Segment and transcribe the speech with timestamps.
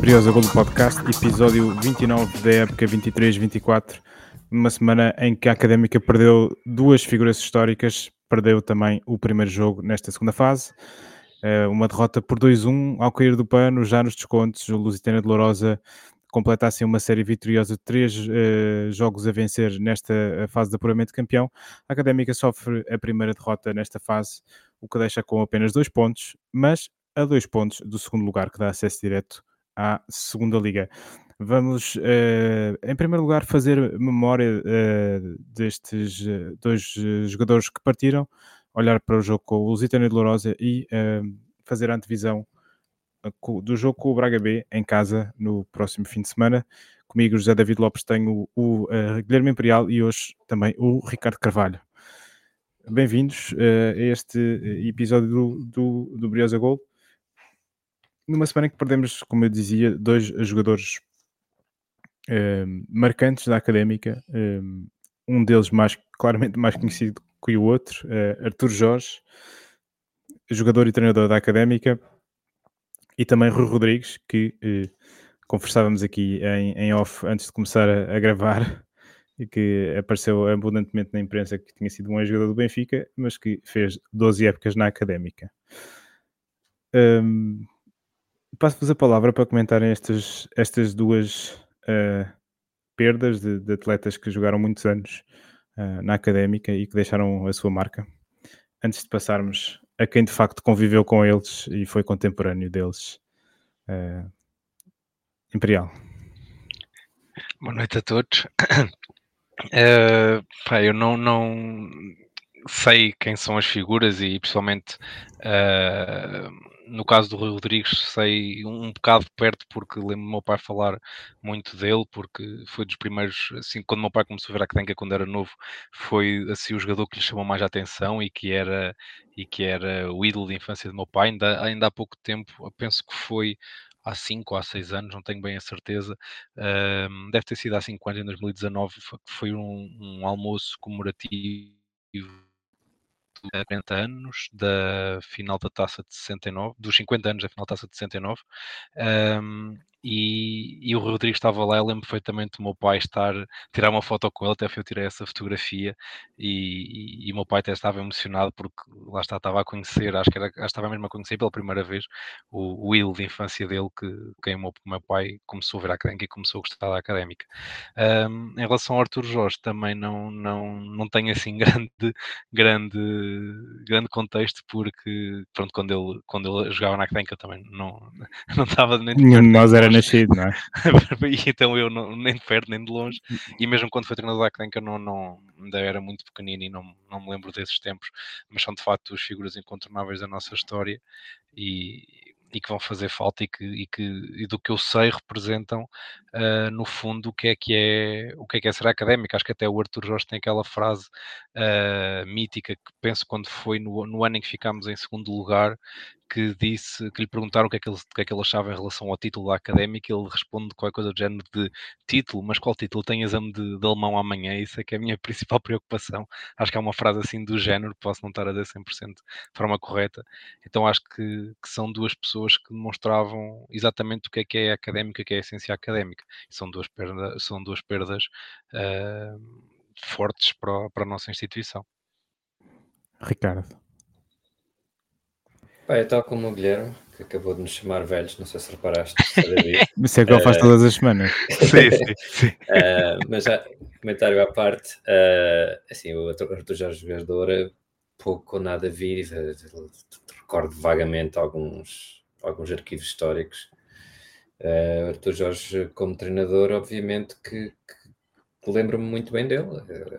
[0.00, 4.00] Briosa Golo Podcast, episódio 29 da época 23-24,
[4.50, 9.82] numa semana em que a Académica perdeu duas figuras históricas, perdeu também o primeiro jogo
[9.82, 10.72] nesta segunda fase,
[11.42, 15.28] eh, uma derrota por 2-1 ao cair do pano, já nos descontos, o Lusitana de
[15.28, 15.78] Lourosa
[16.62, 20.14] assim uma série vitoriosa de três uh, jogos a vencer nesta
[20.48, 21.50] fase de apuramento de campeão.
[21.88, 24.40] A Académica sofre a primeira derrota nesta fase,
[24.80, 28.58] o que deixa com apenas dois pontos, mas a dois pontos do segundo lugar, que
[28.58, 29.42] dá acesso direto
[29.80, 30.90] à segunda liga.
[31.38, 36.20] Vamos, uh, em primeiro lugar, fazer memória uh, destes
[36.60, 36.82] dois
[37.26, 38.28] jogadores que partiram,
[38.74, 40.86] olhar para o jogo com o Lusitano de Lourosa e
[41.64, 42.46] fazer a antevisão
[43.62, 46.64] do jogo com o Braga B em casa no próximo fim de semana.
[47.06, 51.80] Comigo, José David Lopes, tenho o, uh, Guilherme Imperial e hoje também o Ricardo Carvalho.
[52.88, 54.38] Bem-vindos uh, a este
[54.86, 56.80] episódio do, do, do Briosa Gol.
[58.28, 61.00] Numa semana em que perdemos, como eu dizia, dois jogadores
[62.28, 64.22] uh, marcantes da académica,
[65.26, 68.06] um deles mais claramente mais conhecido que o outro,
[68.44, 69.20] Artur Jorge,
[70.50, 71.98] jogador e treinador da académica,
[73.20, 74.88] e também Rui Rodrigues, que eh,
[75.46, 78.82] conversávamos aqui em, em, off antes de começar a, a gravar
[79.38, 83.60] e que apareceu abundantemente na imprensa que tinha sido um ex-jogador do Benfica, mas que
[83.62, 85.50] fez 12 épocas na académica.
[86.94, 87.62] Um,
[88.58, 91.52] Passo-vos a palavra para comentarem estas, estas duas
[91.88, 92.30] uh,
[92.96, 95.22] perdas de, de, atletas que jogaram muitos anos
[95.78, 98.06] uh, na académica e que deixaram a sua marca.
[98.84, 103.20] Antes de passarmos a quem de facto conviveu com eles e foi contemporâneo deles.
[103.88, 104.30] Uh,
[105.54, 105.90] Imperial.
[107.60, 108.46] Boa noite a todos.
[110.64, 111.90] Pá, eu não, não
[112.68, 114.96] sei quem são as figuras e principalmente
[116.90, 120.98] no caso do Rui Rodrigues sei um bocado perto porque lembro meu pai falar
[121.42, 124.94] muito dele porque foi dos primeiros, assim, quando meu pai começou a ver a Cadenca
[124.94, 125.50] quando era novo,
[125.92, 128.94] foi assim o jogador que lhe chamou mais a atenção e que era
[129.36, 132.52] e que era o ídolo de infância do meu pai, ainda, ainda há pouco tempo,
[132.76, 133.56] penso que foi
[134.04, 136.14] há 5 ou há 6 anos, não tenho bem a certeza,
[136.56, 141.72] uh, deve ter sido há 5 anos, em 2019, foi, foi um, um almoço comemorativo
[143.52, 147.86] 40 anos da final da taça de 69, dos 50 anos da final da taça
[147.86, 148.42] de 69,
[149.42, 153.34] um, e, e, o Rodrigo estava lá, eu lembro perfeitamente do meu pai estar,
[153.72, 155.94] tirar uma foto com ele, até foi eu tirei essa fotografia
[156.38, 160.16] e, e, e, o meu pai até estava emocionado porque lá está, estava a conhecer,
[160.16, 162.04] acho que era, estava mesmo a conhecer pela primeira vez
[162.50, 164.06] o, o ídolo de infância dele que,
[164.42, 166.98] que o meu, meu pai começou a ver a académica e começou a gostar da
[166.98, 167.44] académica.
[168.28, 172.14] Um, em relação ao Arthur Jorge, também não, não, não tenho assim grande,
[172.50, 172.98] grande,
[173.86, 178.00] grande contexto porque pronto, quando ele, quando ele jogava na académica também não,
[178.56, 180.54] não estava nem de Nós era nascido, não é?
[181.46, 183.20] então eu não, nem de perto nem de longe,
[183.58, 186.94] e mesmo quando foi treinador da Académica não, não, ainda era muito pequenino e não,
[187.10, 188.10] não me lembro desses tempos,
[188.48, 191.00] mas são de facto as figuras incontornáveis da nossa história
[191.56, 192.04] e,
[192.52, 195.82] e que vão fazer falta e, que, e, que, e do que eu sei representam
[196.34, 199.34] uh, no fundo o que é que é o que é que é ser académico.
[199.34, 201.08] Acho que até o Arthur Jorge tem aquela frase
[201.56, 205.78] uh, mítica que penso quando foi no, no ano em que ficámos em segundo lugar,
[206.30, 208.40] que disse, que lhe perguntaram o que, é que ele, o que é que ele
[208.40, 211.70] achava em relação ao título da académica, ele responde qualquer coisa do género de
[212.06, 213.02] título, mas qual título?
[213.02, 216.26] Tem exame de, de alemão amanhã, isso é que é a minha principal preocupação.
[216.56, 219.22] Acho que é uma frase assim do género, posso não estar a dizer 100% de
[219.54, 220.24] forma correta.
[220.66, 224.72] Então acho que, que, são duas pessoas que demonstravam exatamente o que é que é
[224.72, 226.24] académica, o que é a essência académica.
[226.48, 228.24] são duas perdas, são duas perdas
[228.74, 229.69] uh,
[230.04, 231.84] fortes para, para a nossa instituição.
[233.20, 233.64] Ricardo.
[235.88, 239.14] é tal como o Guilherme, que acabou de nos chamar velhos, não sei se reparaste.
[240.02, 241.30] Isso é que ele faz uh, todas as semanas.
[241.50, 242.46] sim, sim, sim.
[242.48, 243.64] Uh, mas já,
[244.00, 247.70] comentário à parte, uh, assim, o Arthur Jorge Verdora,
[248.16, 249.22] pouco ou nada vi,
[250.40, 253.70] recordo vagamente alguns, alguns arquivos históricos.
[254.60, 257.99] Uh, Arthur Jorge, como treinador, obviamente que, que
[258.66, 259.68] lembro-me muito bem dele.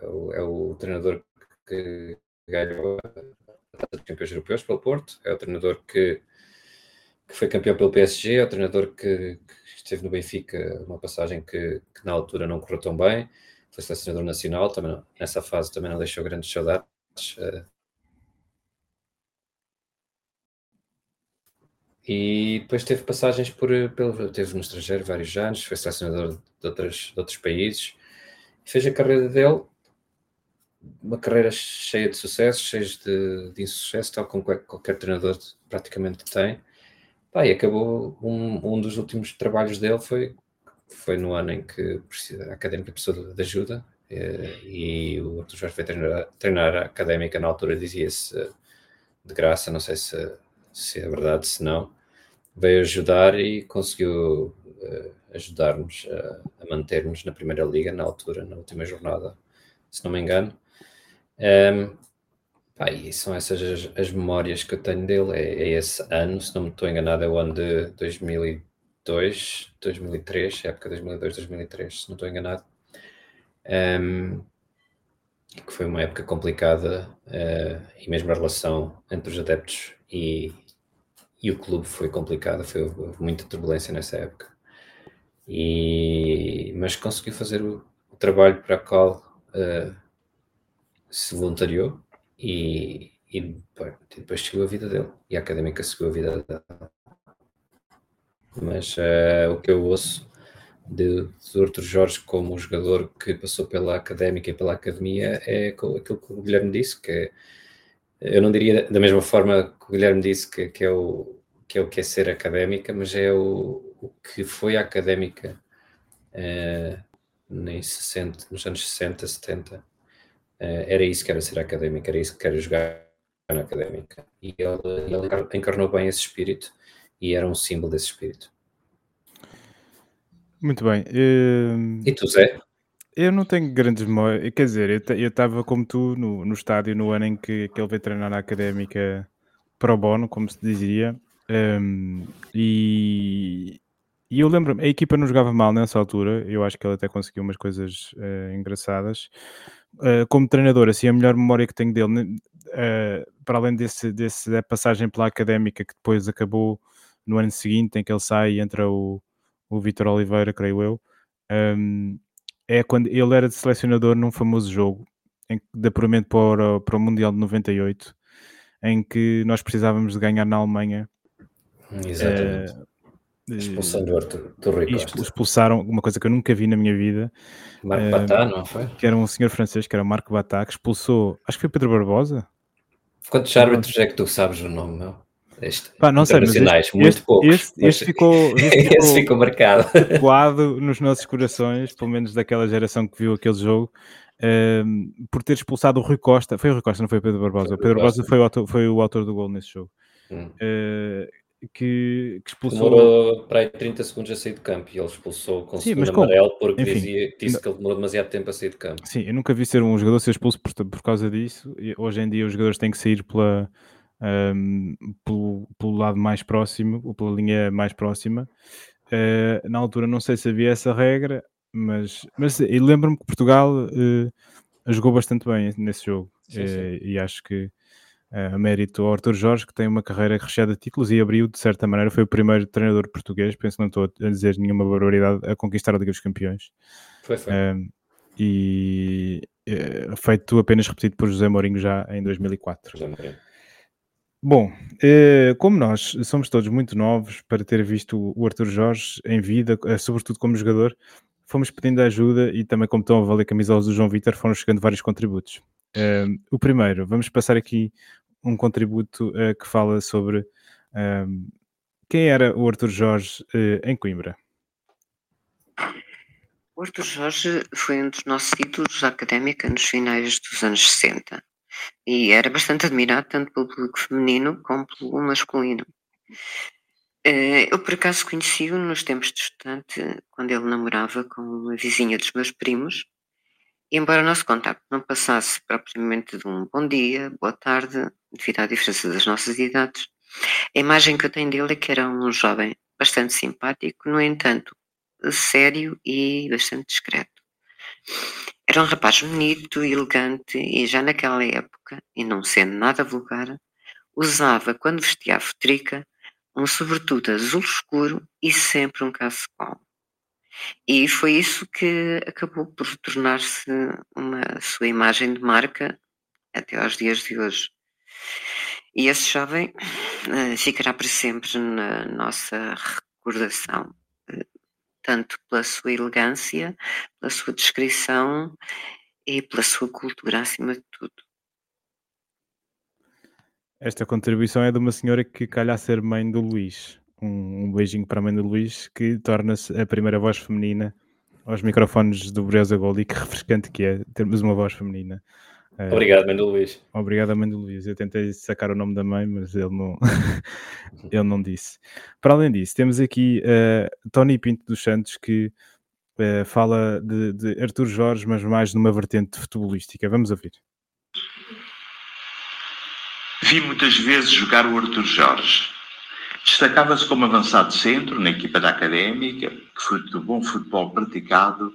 [0.02, 1.22] É o, é o treinador
[1.66, 2.18] que
[2.48, 2.98] ganhou
[3.92, 6.22] de campeões europeus pelo Porto, é o treinador que,
[7.28, 11.42] que foi campeão pelo PSG, é o treinador que, que esteve no Benfica, uma passagem
[11.42, 13.28] que, que, na altura não correu tão bem,
[13.70, 16.86] foi selecionador nacional, também não, nessa fase também não deixou grandes saudades.
[17.38, 17.64] Uh,
[22.06, 27.12] e depois teve passagens por, pelo, teve no estrangeiro vários anos, foi selecionador de, outras,
[27.14, 27.94] de outros países,
[28.64, 29.62] fez a carreira dele
[31.02, 35.38] uma carreira cheia de sucessos, cheia de, de insucesso, tal como qualquer, qualquer treinador
[35.68, 36.60] praticamente tem.
[37.30, 40.36] Pá, e acabou um, um dos últimos trabalhos dele foi,
[40.88, 42.00] foi no ano em que
[42.48, 47.40] a académica precisou de ajuda eh, e o Arthur Jorge foi treinar, treinar a académica
[47.40, 48.50] na altura dizia-se eh,
[49.24, 50.32] de graça, não sei se,
[50.72, 51.90] se é verdade, se não,
[52.56, 58.56] veio ajudar e conseguiu uh, ajudar-nos a, a manter-nos na primeira liga na altura, na
[58.56, 59.36] última jornada,
[59.90, 60.52] se não me engano.
[61.38, 61.96] Um,
[62.76, 65.32] pá, e são essas as, as, memórias que eu tenho dele.
[65.32, 70.64] É, é, esse ano, se não me estou enganado, é o ano de 2002, 2003,
[70.66, 72.64] época 2002, 2003, se não estou enganado.
[73.68, 74.42] Um,
[75.66, 80.52] que foi uma época complicada uh, e mesmo a relação entre os adeptos e,
[81.42, 84.51] e o clube foi complicada, foi muita turbulência nessa época.
[85.46, 89.94] E, mas conseguiu fazer o, o trabalho para o qual uh,
[91.10, 92.00] se voluntariou
[92.38, 93.60] e, e
[94.16, 96.60] depois seguiu a vida dele e a académica seguiu a vida dele.
[98.60, 100.30] Mas uh, o que eu ouço
[100.88, 106.00] de, de outro Jorge como jogador que passou pela académica e pela academia é aquilo
[106.00, 107.32] que o Guilherme disse, que é
[108.24, 111.76] eu não diria da mesma forma que o Guilherme disse que, que, é, o, que
[111.76, 115.58] é o que é ser académica, mas é o, o que foi a académica
[116.34, 117.00] uh,
[117.50, 119.76] em 60, nos anos 60, 70.
[119.76, 119.82] Uh,
[120.58, 123.00] era isso que era ser académica, era isso que era jogar
[123.48, 124.26] na académica.
[124.42, 126.72] E ele, ele encarnou bem esse espírito
[127.20, 128.52] e era um símbolo desse espírito.
[130.60, 131.02] Muito bem.
[131.02, 132.02] Uh...
[132.04, 132.58] E tu, Zé?
[133.16, 134.52] Eu não tenho grandes memórias.
[134.54, 137.88] Quer dizer, eu estava como tu no, no estádio no ano em que, que ele
[137.88, 139.28] veio treinar na académica
[139.78, 141.14] pro bono, como se dizia.
[141.50, 142.24] Um,
[142.54, 143.81] e,
[144.32, 146.42] e eu lembro-me, a equipa não jogava mal nessa altura.
[146.48, 149.28] Eu acho que ele até conseguiu umas coisas uh, engraçadas.
[149.96, 152.38] Uh, como treinador, assim, a melhor memória que tenho dele,
[152.68, 156.80] uh, para além desse, desse da passagem pela académica que depois acabou
[157.26, 159.22] no ano seguinte, em que ele sai e entra o,
[159.68, 161.00] o Vitor Oliveira, creio eu.
[161.50, 162.18] Um,
[162.66, 165.04] é quando ele era de selecionador num famoso jogo
[165.50, 168.14] em, de apuramento para, para o Mundial de 98,
[168.82, 171.06] em que nós precisávamos de ganhar na Alemanha.
[172.06, 172.91] Exatamente.
[173.48, 174.54] Expulsando o Arthur
[175.18, 177.32] Expulsaram uma coisa que eu nunca vi na minha vida.
[177.82, 178.86] Marco uh, Batá, não foi?
[178.86, 181.90] Que era um senhor francês, que era Marco Batá, que expulsou, acho que foi Pedro
[181.90, 182.46] Barbosa.
[183.28, 185.16] Quantos árbitros é que tu sabes o nome, meu?
[185.60, 187.54] Este, Pá, não sei, mas este, muito este, poucos.
[187.54, 189.84] Este, este ficou, este ficou, ficou marcado.
[189.92, 193.92] Tatuado nos nossos corações, pelo menos daquela geração que viu aquele jogo,
[194.42, 196.58] um, ehm, por ter expulsado o Rui Costa.
[196.58, 197.76] Foi o Rui Costa, não foi o Pedro Barbosa.
[197.76, 199.90] O Pedro Barbosa foi o, autor, foi o autor do gol nesse jogo.
[200.32, 200.46] Hum.
[200.46, 201.28] Uh,
[201.72, 202.90] que, que, expulsou.
[202.90, 206.10] Demorou para aí 30 segundos a sair de campo e ele expulsou com Sim, segundo
[206.10, 209.06] amarelo porque Enfim, dizia, disse que ele demorou demasiado tempo a sair de campo.
[209.06, 211.74] Sim, eu nunca vi ser um jogador ser expulso por, por causa disso.
[211.78, 213.70] E hoje em dia os jogadores têm que sair pela,
[214.54, 214.94] um,
[215.24, 218.48] pelo, pelo, lado mais próximo, ou pela linha mais próxima.
[219.06, 224.32] Uh, na altura não sei se havia essa regra, mas, mas lembro-me que Portugal uh,
[224.92, 226.30] jogou bastante bem nesse jogo.
[226.48, 226.78] Sim, sim.
[226.78, 227.70] Uh, e acho que
[228.32, 231.58] a mérito ao Arthur Jorge, que tem uma carreira recheada de títulos e abriu, de
[231.58, 235.40] certa maneira, foi o primeiro treinador português, penso que não estou a dizer nenhuma barbaridade,
[235.44, 236.70] a conquistar a Liga dos Campeões.
[237.22, 237.52] Foi, foi.
[238.38, 239.42] e
[240.16, 242.92] feito apenas repetido por José Mourinho já em 2004.
[242.98, 243.36] José Mourinho.
[244.44, 249.40] Bom, eh, como nós somos todos muito novos para ter visto o Arthur Jorge em
[249.40, 250.96] vida, eh, sobretudo como jogador,
[251.46, 254.80] fomos pedindo ajuda e também como estão a valer camisolas do João Vitor, foram chegando
[254.80, 255.62] vários contributos.
[255.94, 257.92] Eh, o primeiro, vamos passar aqui
[258.44, 260.46] um contributo que fala sobre
[262.08, 263.44] quem era o Arthur Jorge
[263.84, 264.36] em Coimbra.
[266.74, 271.42] O Arthur Jorge foi um dos nossos títulos académica nos finais dos anos 60
[272.06, 275.86] e era bastante admirado tanto pelo público feminino como pelo masculino.
[277.24, 282.18] Eh, eu, por acaso, conheci-o nos tempos de estudante, quando ele namorava com uma vizinha
[282.18, 283.04] dos meus primos,
[283.98, 288.66] embora o nosso contacto não passasse propriamente de um bom dia, boa tarde, devido à
[288.66, 290.08] diferença das nossas idades,
[290.74, 294.74] a imagem que eu tenho dele é que era um jovem bastante simpático, no entanto,
[295.30, 297.30] sério e bastante discreto.
[298.66, 303.58] Era um rapaz bonito, elegante e já naquela época, e não sendo nada vulgar,
[304.16, 306.06] usava, quando vestia a futrica,
[306.56, 309.78] um sobretudo azul escuro e sempre um cacebol.
[310.86, 313.70] E foi isso que acabou por tornar-se
[314.16, 315.98] uma sua imagem de marca
[316.54, 317.70] até aos dias de hoje.
[318.94, 319.72] E esse jovem
[320.28, 323.94] uh, ficará para sempre na nossa recordação
[325.02, 326.76] tanto pela sua elegância,
[327.20, 328.56] pela sua descrição
[329.26, 331.12] e pela sua cultura acima de tudo.
[333.80, 337.72] Esta contribuição é de uma senhora que calha a ser mãe do Luís, Um, um
[337.72, 340.94] beijinho para a mãe do Luís, que torna-se a primeira voz feminina
[341.44, 345.22] aos microfones do Briosa Gold e que refrescante que é termos uma voz feminina.
[345.78, 346.84] Uh, Obrigado, mãe do Luís.
[346.92, 347.86] Obrigado, mãe do Luís.
[347.86, 349.96] Eu tentei sacar o nome da mãe, mas ele não,
[351.10, 351.78] ele não disse.
[352.20, 355.50] Para além disso, temos aqui uh, Tony Pinto dos Santos que
[356.18, 360.08] uh, fala de, de Artur Jorge, mas mais numa vertente futebolística.
[360.08, 360.52] Vamos ouvir.
[363.44, 365.70] Vi muitas vezes jogar o Artur Jorge.
[366.44, 371.72] Destacava-se como avançado centro na equipa da Académica, que, fruto do bom futebol praticado,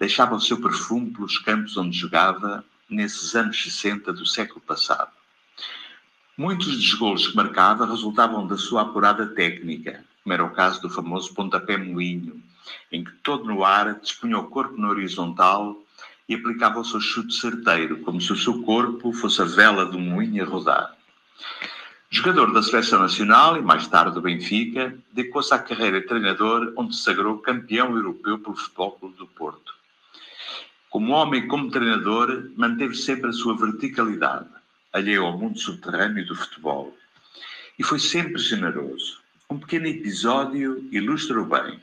[0.00, 5.10] deixava o seu perfume pelos campos onde jogava nesses anos 60 do século passado.
[6.36, 10.88] Muitos dos golos que marcava resultavam da sua apurada técnica, como era o caso do
[10.88, 12.42] famoso pontapé moinho,
[12.90, 15.76] em que todo no ar dispunha o corpo na horizontal
[16.28, 19.96] e aplicava o seu chute certeiro, como se o seu corpo fosse a vela de
[19.96, 20.96] um moinho a rodar.
[22.10, 26.96] Jogador da Seleção Nacional e mais tarde do Benfica, dedicou-se à carreira de treinador, onde
[26.96, 29.74] se sagrou campeão europeu pelo Futebol Clube do Porto.
[30.88, 34.48] Como homem como treinador, manteve sempre a sua verticalidade,
[34.90, 36.96] alheio ao mundo subterrâneo do futebol.
[37.78, 39.18] E foi sempre generoso.
[39.50, 41.78] Um pequeno episódio ilustra-o bem.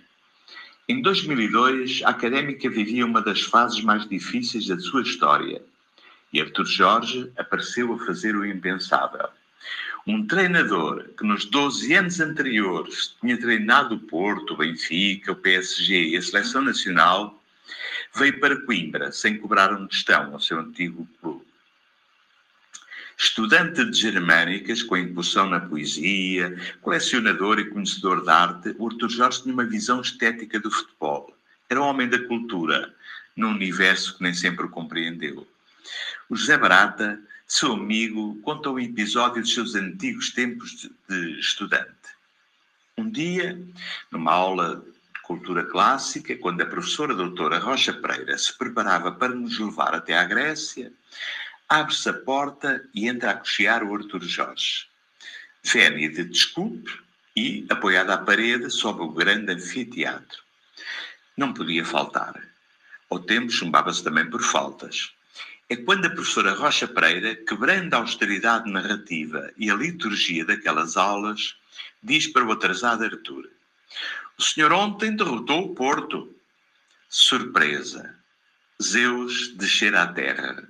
[0.90, 5.62] Em 2002, a Académica vivia uma das fases mais difíceis da sua história.
[6.34, 9.30] E Artur Jorge apareceu a fazer o impensável.
[10.08, 16.10] Um treinador que nos 12 anos anteriores tinha treinado o Porto, o Benfica, o PSG
[16.10, 17.42] e a Seleção Nacional,
[18.14, 21.44] veio para Coimbra sem cobrar um tostão ao seu antigo clube.
[23.18, 29.54] Estudante de germânicas, com incursão na poesia, colecionador e conhecedor de arte, Artur Jorge tinha
[29.54, 31.36] uma visão estética do futebol.
[31.68, 32.94] Era um homem da cultura,
[33.36, 35.48] num universo que nem sempre o compreendeu.
[36.30, 41.92] O José Barata, seu amigo, conta um episódio dos seus antigos tempos de estudante.
[42.98, 43.60] Um dia,
[44.12, 44.84] numa aula
[45.24, 50.24] cultura clássica, quando a professora doutora Rocha Pereira se preparava para nos levar até à
[50.24, 50.94] Grécia,
[51.68, 54.88] abre-se a porta e entra a cochear o Artur Jorge.
[55.64, 56.92] Vénia de desculpe
[57.36, 60.44] e, apoiada à parede, sobe o grande anfiteatro.
[61.36, 62.40] Não podia faltar.
[63.10, 65.12] Ao tempo chumbava-se também por faltas.
[65.68, 71.56] É quando a professora Rocha Pereira, quebrando a austeridade narrativa e a liturgia daquelas aulas,
[72.04, 73.50] diz para o atrasado Artur:
[74.38, 76.36] o senhor ontem derrotou o Porto.
[77.08, 78.14] Surpresa.
[78.84, 80.68] Zeus descer à terra.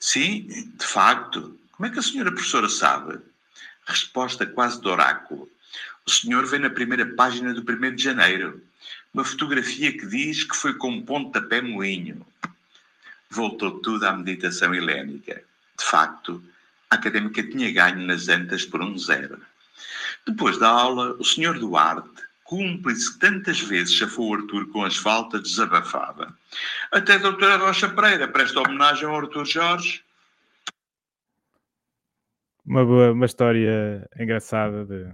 [0.00, 1.58] Sim, de facto.
[1.72, 3.20] Como é que a senhora professora sabe?
[3.86, 5.50] Resposta quase de oráculo.
[6.06, 8.62] O senhor vê na primeira página do 1 de janeiro
[9.12, 12.26] uma fotografia que diz que foi com pontapé moinho.
[13.32, 15.42] Voltou tudo à meditação helénica.
[15.78, 16.42] De facto,
[16.90, 19.40] a académica tinha ganho nas antas por um zero.
[20.26, 25.42] Depois da aula, o senhor Duarte cúmplice tantas vezes chafou o Arthur com as faltas,
[25.42, 26.36] desabafava.
[26.90, 30.04] Até a doutora Rocha Pereira presta homenagem ao Arthur Jorge.
[32.66, 35.10] Uma, boa, uma história engraçada de...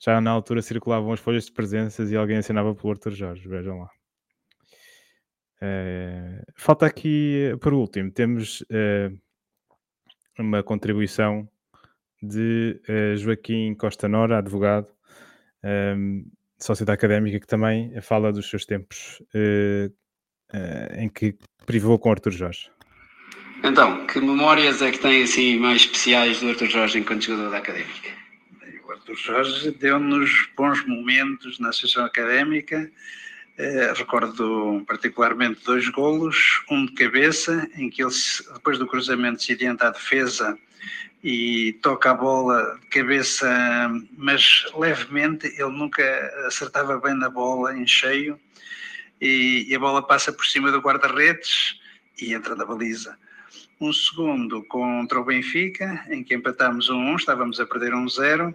[0.00, 3.78] Já na altura circulavam as folhas de presenças e alguém assinava pelo Arthur Jorge, vejam
[3.78, 3.95] lá.
[5.60, 6.42] É...
[6.54, 9.10] falta aqui, por último, temos é...
[10.38, 11.48] uma contribuição
[12.22, 14.88] de é, Joaquim Costa Nora, advogado,
[15.64, 16.24] um,
[16.58, 19.92] sócio da académica, que também fala dos seus tempos uh,
[20.54, 22.70] uh, em que privou com Arthur Jorge.
[23.62, 27.58] Então, que memórias é que tem assim mais especiais do Arthur Jorge enquanto jogador da
[27.58, 28.10] académica?
[28.86, 32.90] O Arthur Jorge deu-nos bons momentos na associação académica.
[33.58, 38.12] Eh, recordo particularmente dois golos, um de cabeça, em que ele,
[38.52, 40.58] depois do cruzamento, se adianta à defesa
[41.24, 43.48] e toca a bola de cabeça,
[44.16, 46.04] mas levemente, ele nunca
[46.46, 48.38] acertava bem na bola em cheio
[49.20, 51.80] e, e a bola passa por cima do guarda-redes
[52.20, 53.16] e entra na baliza.
[53.80, 58.54] Um segundo contra o Benfica, em que empatámos um 1, estávamos a perder um 0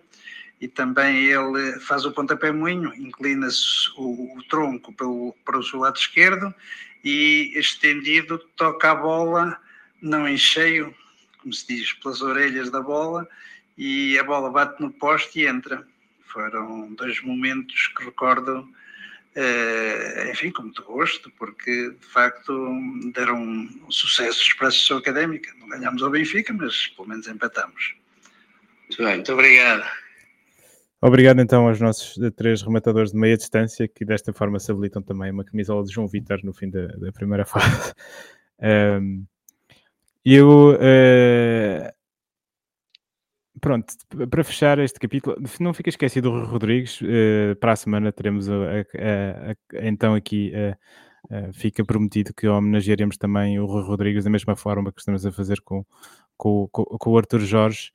[0.62, 5.80] e também ele faz o pontapé moinho, inclina-se o, o, tronco pelo, para o seu
[5.80, 6.54] lado esquerdo
[7.04, 9.60] e estendido toca a bola,
[10.00, 10.96] não em cheio,
[11.40, 13.28] como se diz, pelas orelhas da bola
[13.76, 15.86] e a bola bate no poste e entra.
[16.28, 18.70] Foram dois momentos que recordo,
[19.36, 22.54] eh, enfim, com muito gosto, porque de facto
[23.14, 25.52] deram sucessos para a Associação Académica.
[25.60, 27.96] Não ganhámos ao Benfica, mas pelo menos empatamos.
[28.88, 30.02] Muito bem, muito obrigado.
[31.02, 35.32] Obrigado então aos nossos três rematadores de meia distância que desta forma se habilitam também
[35.32, 37.94] uma camisola de João Vitor no fim da, da primeira fase.
[38.62, 39.26] Um,
[40.24, 40.74] eu.
[40.76, 41.92] Uh,
[43.60, 43.94] pronto,
[44.30, 47.00] para fechar este capítulo, não fica esquecido do Rui Rodrigues.
[47.04, 50.52] eh, para a semana teremos a- a- a- então aqui.
[50.54, 50.78] eh,
[51.54, 55.62] fica prometido que homenagearemos também o Rui Rodrigues da mesma forma que estamos a fazer
[55.62, 55.86] com,
[56.36, 57.92] com, com, com o Arthur Jorge.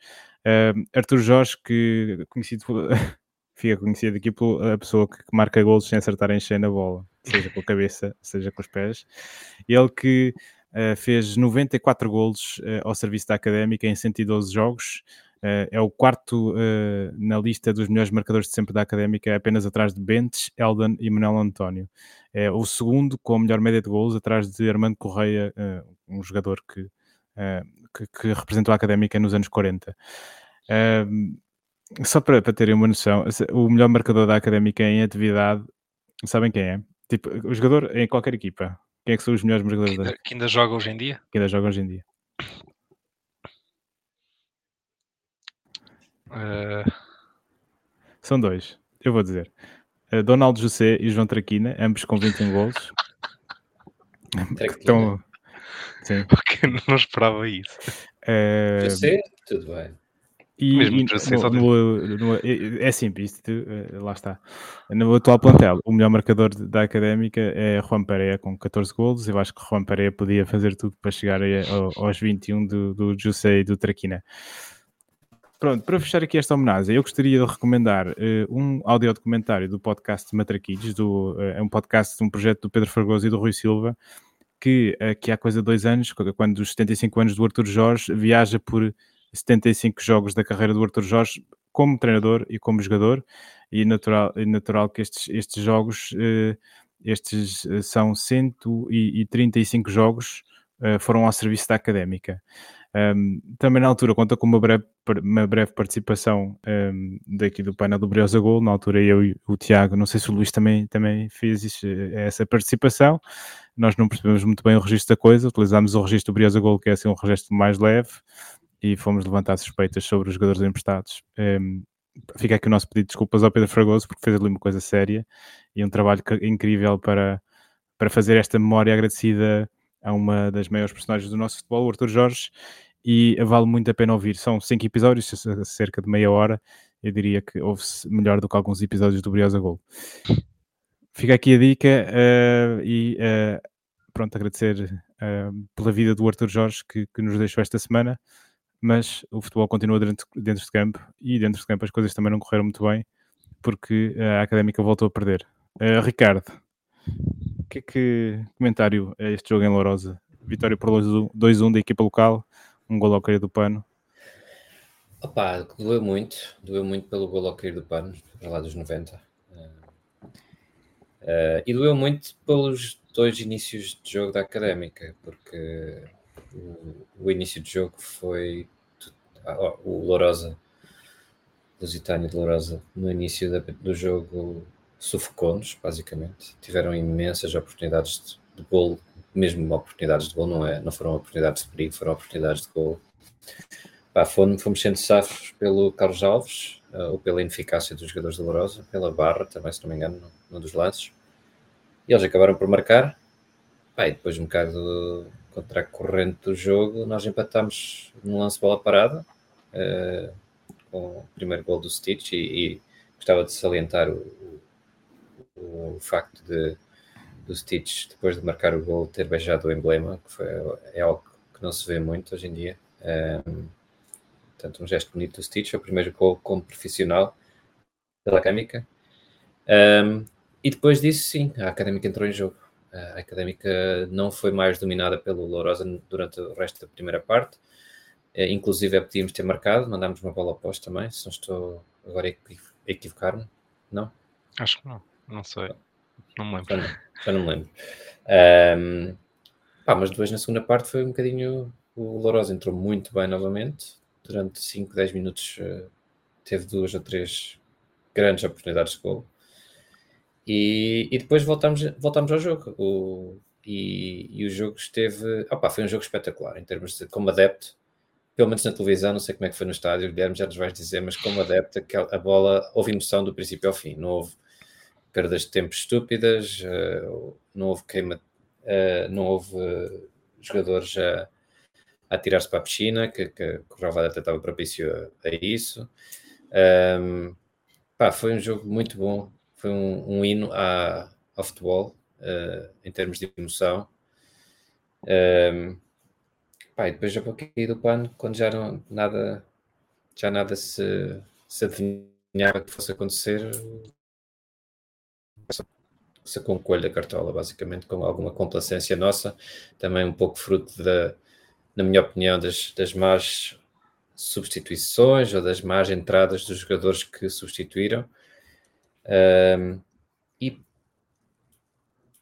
[0.48, 2.64] Eh, Arthur Jorge, que conhecido,
[3.56, 7.50] fica conhecido aqui pela pessoa que, marca golos sem acertar em cheio na bola, seja
[7.50, 9.04] com a cabeça, seja com os pés.
[9.68, 10.32] Ele que
[10.72, 15.02] eh, fez 94 golos eh, ao serviço da Académica em 112 jogos.
[15.42, 16.54] Eh, é o quarto
[17.18, 21.10] na lista dos melhores marcadores de sempre da Académica, apenas atrás de Bentes, Eldan e
[21.10, 21.88] Manuel António.
[22.32, 25.52] É o segundo com a melhor média de golos, atrás de Armando Correia,
[26.08, 26.88] um jogador que,
[27.94, 29.96] que, que representou a Académica nos anos 40.
[30.70, 31.36] Ahm,
[32.04, 35.64] só para, para terem uma noção, o melhor marcador da Académica em atividade,
[36.24, 36.80] sabem quem é?
[37.08, 38.78] Tipo, o jogador em qualquer equipa.
[39.04, 40.96] Quem é que são os melhores marcadores Que da, ainda, que ainda joga hoje em
[40.96, 41.20] dia.
[41.30, 42.04] que ainda jogam hoje em dia?
[46.32, 46.84] Eh,
[48.20, 49.50] São dois, eu vou dizer.
[50.12, 52.92] Uh, Donaldo José e João Traquina, ambos com 21 golos.
[54.30, 54.78] que Traquina.
[54.78, 55.24] estão...
[56.02, 56.24] Sim.
[56.28, 57.70] porque não esperava isso.
[58.90, 59.90] Sei, tudo bem.
[60.58, 64.40] E, Mesmo e José no- no- no- é, é simples, isto, eh, lá está.
[64.88, 69.28] No atual plantel, o melhor marcador da Académica é Juan Pereira com 14 golos.
[69.28, 72.94] Eu acho que Juan Pereira podia fazer tudo para chegar aí ao- aos 21 do,
[72.94, 74.24] do José e do Traquina.
[75.60, 80.34] Pronto, para fechar aqui esta homenagem, eu gostaria de recomendar eh, um audiodocumentário do podcast
[80.36, 83.52] Matraquilhos, do, eh, é um podcast de um projeto do Pedro Fragoso e do Rui
[83.54, 83.96] Silva,
[84.60, 88.58] que, que há coisa de dois anos, quando dos 75 anos do Arthur Jorge, viaja
[88.58, 88.94] por
[89.32, 93.24] 75 jogos da carreira do Arthur Jorge como treinador e como jogador,
[93.70, 96.56] e natural, e natural que estes, estes jogos, eh,
[97.04, 100.42] estes eh, são 135 jogos,
[100.80, 102.42] eh, foram ao serviço da académica.
[102.94, 104.84] Um, também na altura conta com uma breve,
[105.22, 109.54] uma breve participação um, daqui do painel do Briosa Gol, na altura eu e o
[109.54, 113.20] Tiago, não sei se o Luís também, também fez isso, essa participação,
[113.76, 116.78] nós não percebemos muito bem o registro da coisa, utilizámos o registro do Briosa Gol,
[116.78, 118.10] que é assim um registro mais leve,
[118.82, 121.22] e fomos levantar suspeitas sobre os jogadores emprestados.
[121.38, 121.82] Um,
[122.36, 124.80] fica aqui o nosso pedido de desculpas ao Pedro Fragoso, porque fez ali uma coisa
[124.80, 125.26] séria
[125.74, 127.40] e um trabalho incrível para,
[127.98, 129.68] para fazer esta memória agradecida
[130.02, 132.50] a uma das maiores personagens do nosso futebol, o Arthur Jorge,
[133.04, 134.36] e vale muito a pena ouvir.
[134.36, 135.32] São cinco episódios,
[135.64, 136.60] cerca de meia hora.
[137.02, 139.80] Eu diria que ouve-se melhor do que alguns episódios do Briosa Gol.
[141.16, 143.58] Fica aqui a dica eh, e eh,
[144.12, 148.20] pronto, agradecer eh, pela vida do Arthur Jorge que, que nos deixou esta semana.
[148.82, 152.30] Mas o futebol continua dentro, dentro de campo e dentro de campo as coisas também
[152.30, 153.02] não correram muito bem
[153.62, 155.46] porque a Académica voltou a perder.
[156.04, 156.52] Ricardo,
[157.70, 160.20] que é que comentário é este jogo em Lourosa?
[160.42, 162.44] Vitória por 2-1 2-1 da equipa local,
[162.88, 163.82] um gol ao cair do pano.
[165.22, 169.25] Opa, doeu muito, doeu muito pelo gol ao cair do pano, para lá dos 90.
[171.26, 176.02] Eh, e doeu muito pelos dois inícios de jogo da Académica, porque
[176.54, 178.68] o, o início de jogo foi
[179.46, 180.56] ó, o Lourosa,
[181.80, 184.66] Lusitânia de Lourosa, no início da- do jogo
[184.98, 186.54] sufocou-nos, basicamente.
[186.60, 188.98] Tiveram imensas oportunidades de, de gol,
[189.34, 192.98] mesmo oportunidades de gol, não, é, não foram oportunidades de perigo, foram oportunidades de gol.
[194.12, 198.44] Pá, fomos, fomos sendo safos pelo Carlos Alves, eh, ou pela ineficácia dos jogadores da
[198.44, 201.12] Lourosa, pela barra também, se não me engano, num dos lances.
[202.08, 203.18] E eles acabaram por marcar.
[203.96, 209.24] Depois, um bocado contra a corrente do jogo, nós empatámos num lance bola parada,
[209.72, 210.30] eh,
[210.90, 212.82] com o primeiro gol do Stitch, e, e
[213.16, 214.60] gostava de salientar o,
[215.56, 216.76] o, o facto de
[217.46, 220.46] do Stitch, depois de marcar o gol, ter beijado o emblema, que foi,
[220.92, 222.76] é algo que não se vê muito hoje em dia.
[223.46, 223.68] Um,
[224.50, 227.36] portanto, um gesto bonito do Stitch, é o primeiro gol como profissional
[228.24, 228.86] pela Académica.
[229.68, 230.24] Um,
[230.66, 232.56] e depois disso, sim, a Académica entrou em jogo.
[232.92, 237.58] A Académica não foi mais dominada pelo Lourosa durante o resto da primeira parte.
[238.34, 242.30] Eh, Inclusive, podíamos ter marcado, mandámos uma bola oposta também, se não estou agora a
[242.30, 243.46] equiv- a equivocar-me.
[243.90, 244.10] Não?
[244.58, 245.70] Acho que não, não sei.
[246.38, 246.68] Não me lembro.
[246.70, 247.68] Já não, já não me lembro.
[248.28, 249.14] Ahm,
[249.84, 251.72] pá, mas depois na segunda parte foi um bocadinho.
[251.94, 253.96] O Lourosa entrou muito bem novamente.
[254.24, 255.86] Durante 5, 10 minutos eh,
[256.44, 257.58] teve duas ou três
[258.14, 259.24] grandes oportunidades de gol.
[260.46, 262.74] E, e depois voltamos, voltamos ao jogo.
[262.78, 265.46] O, e, e o jogo esteve.
[265.50, 267.76] Opá, foi um jogo espetacular em termos de como adepto.
[268.36, 270.56] Pelo menos na televisão, não sei como é que foi no estádio, Guilherme já nos
[270.56, 271.80] vai dizer, mas como adepto,
[272.12, 273.96] a bola houve emoção do princípio ao fim.
[273.96, 274.34] Não houve
[275.12, 277.02] perdas de tempo estúpidas, eh,
[277.54, 278.20] não houve queima,
[278.64, 280.00] eh, não houve eh,
[280.40, 281.28] jogadores a,
[282.10, 285.34] a tirar-se para a piscina, que, que, que o relvado até estava propício a, a
[285.40, 285.88] isso.
[287.00, 287.34] Um,
[287.98, 289.32] pá, foi um jogo muito bom,
[289.66, 293.88] foi um, um hino ao futebol, uh, em termos de emoção.
[295.02, 295.76] Um,
[296.76, 299.44] pá, e depois já pouquinho do pano, quando já não, nada,
[300.14, 303.50] já nada se, se adivinhava que fosse acontecer,
[306.24, 309.36] sacou um da cartola, basicamente, com alguma complacência nossa,
[309.78, 311.14] também um pouco fruto da,
[311.74, 313.58] na minha opinião, das, das más
[314.14, 318.08] substituições ou das más entradas dos jogadores que substituíram.
[319.08, 319.80] Um,
[320.40, 320.60] e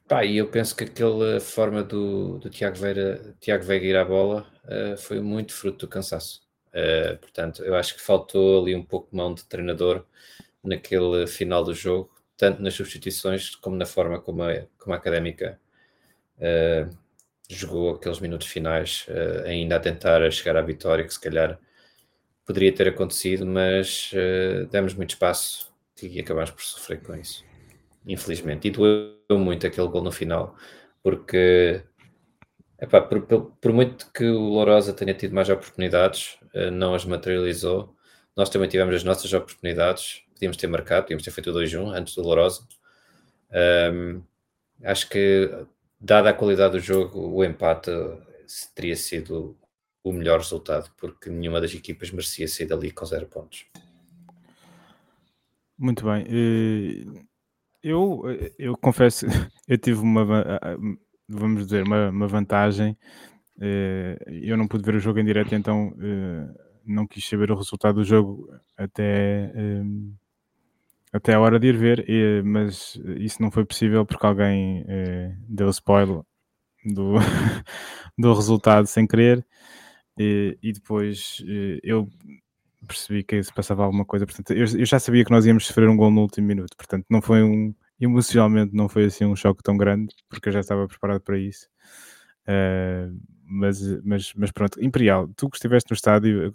[0.07, 4.47] pá, eu penso que aquela forma do, do Tiago, Veira, Tiago Veiga ir à bola
[4.64, 6.42] uh, foi muito fruto do cansaço.
[6.70, 10.05] Uh, portanto, eu acho que faltou ali um pouco de mão de treinador
[10.62, 15.61] naquele final do jogo, tanto nas substituições como na forma como a, como a académica
[16.38, 16.97] uh,
[17.49, 21.59] jogou aqueles minutos finais, uh, ainda a tentar chegar à vitória, que se calhar
[22.47, 24.11] poderia ter acontecido, mas
[24.70, 25.73] demos muito espaço
[26.07, 27.45] e acabámos por sofrer com isso,
[28.07, 28.69] infelizmente.
[28.69, 30.57] E doeu muito aquele gol no final,
[31.03, 31.83] porque
[32.81, 37.95] epá, por, por, muito que o Lourosa tenha tido mais oportunidades, uh, não as materializou.
[38.37, 42.23] Nós também tivemos as nossas oportunidades, podíamos ter marcado, podíamos ter feito 2-1 antes do
[42.23, 42.67] Lourosa.
[43.93, 44.23] Um,
[44.83, 45.51] acho que
[46.01, 47.90] dada a qualidade do jogo, o empate
[48.75, 49.57] teria sido
[50.03, 53.67] o melhor resultado, porque nenhuma das equipas merecia sair dali com zero pontos.
[55.78, 56.24] Muito bem.
[56.28, 57.04] Eh,
[57.82, 58.22] eu,
[58.58, 59.26] eu confesso,
[59.68, 60.24] eu tive uma,
[61.28, 62.96] vamos dizer, uma, uma vantagem.
[63.60, 66.48] Eh, eu não pude ver o jogo em direto, então eh,
[66.87, 69.52] não quis saber o resultado do jogo até
[71.12, 72.04] até a hora de ir ver,
[72.44, 76.22] mas isso não foi possível porque alguém eh, deu spoiler
[76.84, 77.14] do,
[78.18, 79.46] do resultado sem querer,
[80.18, 82.08] e, e depois eh, eu
[82.85, 85.88] percebi que se passava alguma coisa, portanto eu, eu, já sabia que nós íamos sofrer
[85.88, 89.62] um gol no último minuto, portanto não foi um, emocionalmente não foi assim um choque
[89.62, 91.68] tão grande, porque eu já estava preparado para isso.
[92.47, 96.53] Uh, mas, mas, mas pronto, Imperial, tu que estiveste no estádio,